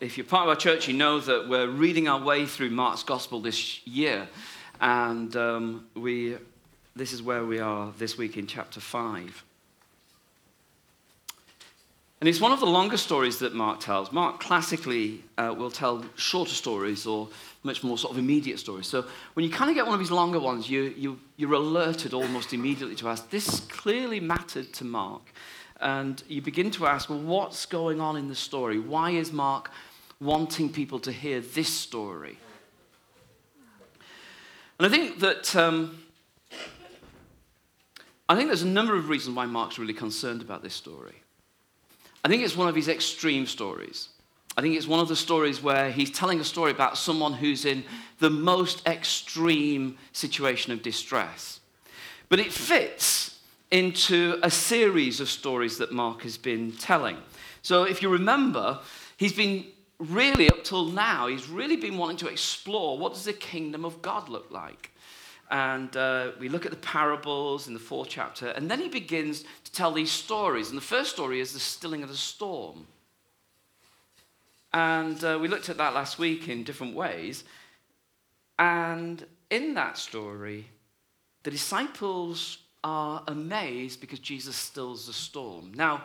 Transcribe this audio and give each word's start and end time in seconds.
if 0.00 0.18
you're 0.18 0.26
part 0.26 0.42
of 0.42 0.48
our 0.50 0.56
church, 0.56 0.88
you 0.88 0.94
know 0.94 1.20
that 1.20 1.48
we're 1.48 1.68
reading 1.68 2.08
our 2.08 2.20
way 2.20 2.46
through 2.46 2.70
Mark's 2.70 3.02
Gospel 3.02 3.40
this 3.40 3.86
year. 3.86 4.28
And 4.80 5.34
um, 5.36 5.86
we, 5.94 6.36
this 6.94 7.12
is 7.12 7.22
where 7.22 7.44
we 7.44 7.60
are 7.60 7.92
this 7.98 8.18
week 8.18 8.36
in 8.36 8.46
chapter 8.46 8.80
5. 8.80 9.44
And 12.20 12.28
it's 12.28 12.40
one 12.40 12.52
of 12.52 12.60
the 12.60 12.66
longer 12.66 12.96
stories 12.96 13.38
that 13.38 13.54
Mark 13.54 13.80
tells. 13.80 14.10
Mark 14.10 14.40
classically 14.40 15.22
uh, 15.36 15.54
will 15.56 15.70
tell 15.70 16.04
shorter 16.16 16.52
stories 16.52 17.06
or 17.06 17.28
much 17.62 17.84
more 17.84 17.98
sort 17.98 18.12
of 18.12 18.18
immediate 18.18 18.58
stories. 18.58 18.86
So 18.86 19.04
when 19.34 19.44
you 19.44 19.50
kind 19.50 19.70
of 19.70 19.76
get 19.76 19.86
one 19.86 19.94
of 19.94 20.00
his 20.00 20.10
longer 20.10 20.40
ones, 20.40 20.68
you, 20.68 20.94
you, 20.96 21.20
you're 21.36 21.52
alerted 21.52 22.14
almost 22.14 22.52
immediately 22.52 22.96
to 22.96 23.08
ask, 23.08 23.28
this 23.30 23.60
clearly 23.60 24.20
mattered 24.20 24.72
to 24.74 24.84
Mark. 24.84 25.22
And 25.80 26.22
you 26.28 26.40
begin 26.40 26.70
to 26.72 26.86
ask, 26.86 27.10
well, 27.10 27.18
what's 27.18 27.66
going 27.66 28.00
on 28.00 28.16
in 28.16 28.28
the 28.28 28.34
story? 28.34 28.78
Why 28.78 29.10
is 29.10 29.32
Mark 29.32 29.70
wanting 30.20 30.72
people 30.72 30.98
to 31.00 31.12
hear 31.12 31.40
this 31.40 31.68
story? 31.68 32.38
And 34.78 34.86
I 34.86 34.88
think 34.88 35.20
that 35.20 35.54
um, 35.56 36.02
I 38.28 38.34
think 38.34 38.48
there's 38.48 38.62
a 38.62 38.66
number 38.66 38.96
of 38.96 39.08
reasons 39.08 39.36
why 39.36 39.46
Mark's 39.46 39.78
really 39.78 39.94
concerned 39.94 40.42
about 40.42 40.62
this 40.62 40.74
story. 40.74 41.14
I 42.24 42.28
think 42.28 42.42
it's 42.42 42.56
one 42.56 42.68
of 42.68 42.74
his 42.74 42.88
extreme 42.88 43.46
stories. 43.46 44.08
I 44.56 44.62
think 44.62 44.74
it's 44.74 44.86
one 44.86 45.00
of 45.00 45.08
the 45.08 45.16
stories 45.16 45.62
where 45.62 45.90
he's 45.90 46.10
telling 46.10 46.40
a 46.40 46.44
story 46.44 46.72
about 46.72 46.96
someone 46.98 47.34
who's 47.34 47.64
in 47.64 47.84
the 48.18 48.30
most 48.30 48.86
extreme 48.86 49.98
situation 50.12 50.72
of 50.72 50.82
distress. 50.82 51.60
But 52.28 52.40
it 52.40 52.52
fits 52.52 53.35
into 53.70 54.38
a 54.42 54.50
series 54.50 55.20
of 55.20 55.28
stories 55.28 55.78
that 55.78 55.92
Mark 55.92 56.22
has 56.22 56.38
been 56.38 56.72
telling. 56.72 57.16
So 57.62 57.84
if 57.84 58.00
you 58.02 58.08
remember, 58.08 58.78
he's 59.16 59.32
been 59.32 59.66
really 59.98 60.48
up 60.50 60.62
till 60.62 60.86
now, 60.86 61.26
he's 61.26 61.48
really 61.48 61.76
been 61.76 61.98
wanting 61.98 62.18
to 62.18 62.28
explore 62.28 62.98
what 62.98 63.14
does 63.14 63.24
the 63.24 63.32
kingdom 63.32 63.84
of 63.84 64.02
God 64.02 64.28
look 64.28 64.50
like? 64.50 64.92
And 65.50 65.96
uh, 65.96 66.32
we 66.40 66.48
look 66.48 66.64
at 66.64 66.72
the 66.72 66.78
parables 66.78 67.68
in 67.68 67.74
the 67.74 67.80
fourth 67.80 68.08
chapter, 68.08 68.48
and 68.48 68.70
then 68.70 68.80
he 68.80 68.88
begins 68.88 69.44
to 69.64 69.72
tell 69.72 69.92
these 69.92 70.10
stories. 70.10 70.68
And 70.68 70.76
the 70.76 70.82
first 70.82 71.12
story 71.12 71.40
is 71.40 71.52
the 71.52 71.60
stilling 71.60 72.02
of 72.02 72.08
the 72.08 72.16
storm. 72.16 72.86
And 74.72 75.22
uh, 75.22 75.38
we 75.40 75.48
looked 75.48 75.68
at 75.68 75.78
that 75.78 75.94
last 75.94 76.18
week 76.18 76.48
in 76.48 76.64
different 76.64 76.94
ways. 76.94 77.44
And 78.58 79.24
in 79.50 79.74
that 79.74 79.98
story, 79.98 80.66
the 81.44 81.50
disciples 81.50 82.58
are 82.86 83.24
amazed 83.26 84.00
because 84.00 84.20
Jesus 84.20 84.54
stills 84.54 85.08
the 85.08 85.12
storm. 85.12 85.72
Now, 85.74 86.04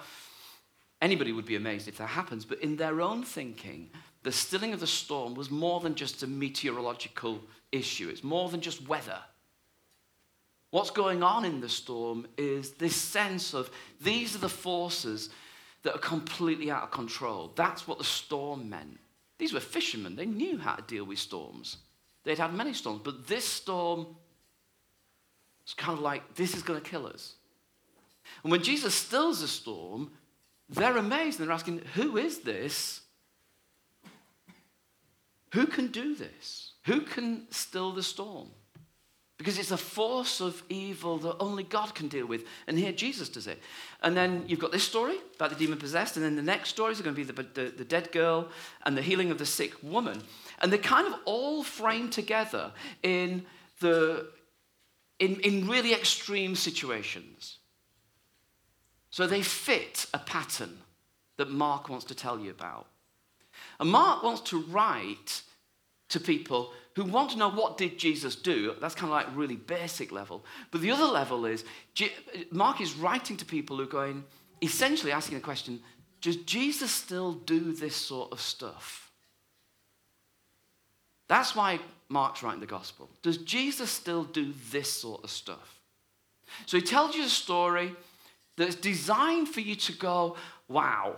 anybody 0.99 1.31
would 1.31 1.45
be 1.45 1.55
amazed 1.55 1.87
if 1.87 1.99
that 1.99 2.07
happens, 2.07 2.43
but 2.43 2.59
in 2.61 2.75
their 2.75 3.01
own 3.01 3.21
thinking, 3.21 3.91
the 4.23 4.31
stilling 4.31 4.73
of 4.73 4.79
the 4.79 4.87
storm 4.87 5.35
was 5.35 5.51
more 5.51 5.79
than 5.79 5.93
just 5.93 6.23
a 6.23 6.27
meteorological 6.27 7.39
issue, 7.71 8.09
it's 8.09 8.23
more 8.23 8.49
than 8.49 8.61
just 8.61 8.87
weather. 8.87 9.19
What's 10.71 10.89
going 10.89 11.21
on 11.21 11.45
in 11.45 11.61
the 11.61 11.69
storm 11.69 12.25
is 12.35 12.71
this 12.71 12.95
sense 12.95 13.53
of 13.53 13.69
these 14.01 14.35
are 14.35 14.39
the 14.39 14.49
forces 14.49 15.29
that 15.83 15.93
are 15.93 15.99
completely 15.99 16.71
out 16.71 16.81
of 16.81 16.89
control. 16.89 17.51
That's 17.55 17.87
what 17.87 17.99
the 17.99 18.03
storm 18.03 18.69
meant. 18.69 18.99
These 19.37 19.53
were 19.53 19.59
fishermen, 19.59 20.15
they 20.15 20.25
knew 20.25 20.57
how 20.57 20.73
to 20.73 20.81
deal 20.81 21.05
with 21.05 21.19
storms. 21.19 21.77
They'd 22.23 22.39
had 22.39 22.55
many 22.55 22.73
storms, 22.73 23.01
but 23.03 23.27
this 23.27 23.45
storm 23.45 24.07
was 25.71 25.85
kind 25.85 25.97
of 25.97 26.03
like, 26.03 26.35
this 26.35 26.55
is 26.55 26.63
going 26.63 26.81
to 26.81 26.89
kill 26.89 27.07
us. 27.07 27.35
And 28.43 28.51
when 28.51 28.63
Jesus 28.63 28.93
stills 28.93 29.41
the 29.41 29.47
storm, 29.47 30.11
they're 30.69 30.97
amazed 30.97 31.39
and 31.39 31.47
they're 31.47 31.53
asking, 31.55 31.81
Who 31.95 32.17
is 32.17 32.39
this? 32.39 33.01
Who 35.53 35.65
can 35.67 35.87
do 35.87 36.15
this? 36.15 36.71
Who 36.85 37.01
can 37.01 37.45
still 37.49 37.91
the 37.91 38.03
storm? 38.03 38.49
Because 39.37 39.57
it's 39.57 39.71
a 39.71 39.77
force 39.77 40.39
of 40.39 40.63
evil 40.69 41.17
that 41.17 41.37
only 41.39 41.63
God 41.63 41.95
can 41.95 42.07
deal 42.07 42.25
with. 42.25 42.45
And 42.67 42.77
here 42.77 42.91
Jesus 42.91 43.27
does 43.27 43.47
it. 43.47 43.59
And 44.01 44.15
then 44.15 44.45
you've 44.47 44.59
got 44.59 44.71
this 44.71 44.83
story 44.83 45.15
about 45.35 45.49
the 45.49 45.55
demon 45.55 45.79
possessed. 45.79 46.15
And 46.15 46.23
then 46.23 46.35
the 46.35 46.41
next 46.41 46.69
stories 46.69 46.99
are 46.99 47.03
going 47.03 47.15
to 47.15 47.25
be 47.25 47.29
the, 47.29 47.43
the, 47.53 47.69
the 47.69 47.83
dead 47.83 48.11
girl 48.11 48.49
and 48.85 48.95
the 48.95 49.01
healing 49.01 49.31
of 49.31 49.39
the 49.39 49.45
sick 49.45 49.73
woman. 49.83 50.21
And 50.59 50.71
they're 50.71 50.79
kind 50.79 51.07
of 51.07 51.19
all 51.25 51.63
framed 51.63 52.11
together 52.11 52.71
in, 53.01 53.45
the, 53.79 54.27
in, 55.21 55.39
in 55.41 55.67
really 55.67 55.93
extreme 55.93 56.55
situations. 56.55 57.59
So 59.11 59.27
they 59.27 59.43
fit 59.43 60.07
a 60.13 60.19
pattern 60.19 60.79
that 61.37 61.51
Mark 61.51 61.89
wants 61.89 62.05
to 62.05 62.15
tell 62.15 62.39
you 62.39 62.49
about. 62.49 62.87
And 63.79 63.89
Mark 63.89 64.23
wants 64.23 64.41
to 64.49 64.63
write 64.63 65.43
to 66.09 66.19
people 66.19 66.73
who 66.95 67.03
want 67.03 67.29
to 67.31 67.37
know 67.37 67.49
what 67.49 67.77
did 67.77 67.99
Jesus 67.99 68.35
do. 68.35 68.73
That's 68.81 68.95
kind 68.95 69.11
of 69.11 69.15
like 69.15 69.27
really 69.35 69.55
basic 69.55 70.11
level. 70.11 70.43
But 70.71 70.81
the 70.81 70.91
other 70.91 71.05
level 71.05 71.45
is 71.45 71.63
Mark 72.51 72.81
is 72.81 72.95
writing 72.95 73.37
to 73.37 73.45
people 73.45 73.77
who 73.77 73.83
are 73.83 73.85
going, 73.85 74.23
essentially 74.61 75.11
asking 75.11 75.37
the 75.37 75.43
question, 75.43 75.81
does 76.19 76.37
Jesus 76.37 76.91
still 76.91 77.33
do 77.33 77.73
this 77.73 77.95
sort 77.95 78.31
of 78.31 78.41
stuff? 78.41 79.11
That's 81.27 81.55
why 81.55 81.79
Mark's 82.11 82.43
writing 82.43 82.59
the 82.59 82.67
gospel. 82.67 83.09
Does 83.21 83.37
Jesus 83.37 83.89
still 83.89 84.23
do 84.23 84.53
this 84.71 84.91
sort 84.91 85.23
of 85.23 85.29
stuff? 85.29 85.79
So 86.65 86.77
he 86.77 86.83
tells 86.83 87.15
you 87.15 87.23
a 87.23 87.29
story 87.29 87.95
that's 88.57 88.75
designed 88.75 89.47
for 89.47 89.61
you 89.61 89.75
to 89.75 89.93
go, 89.93 90.35
wow. 90.67 91.15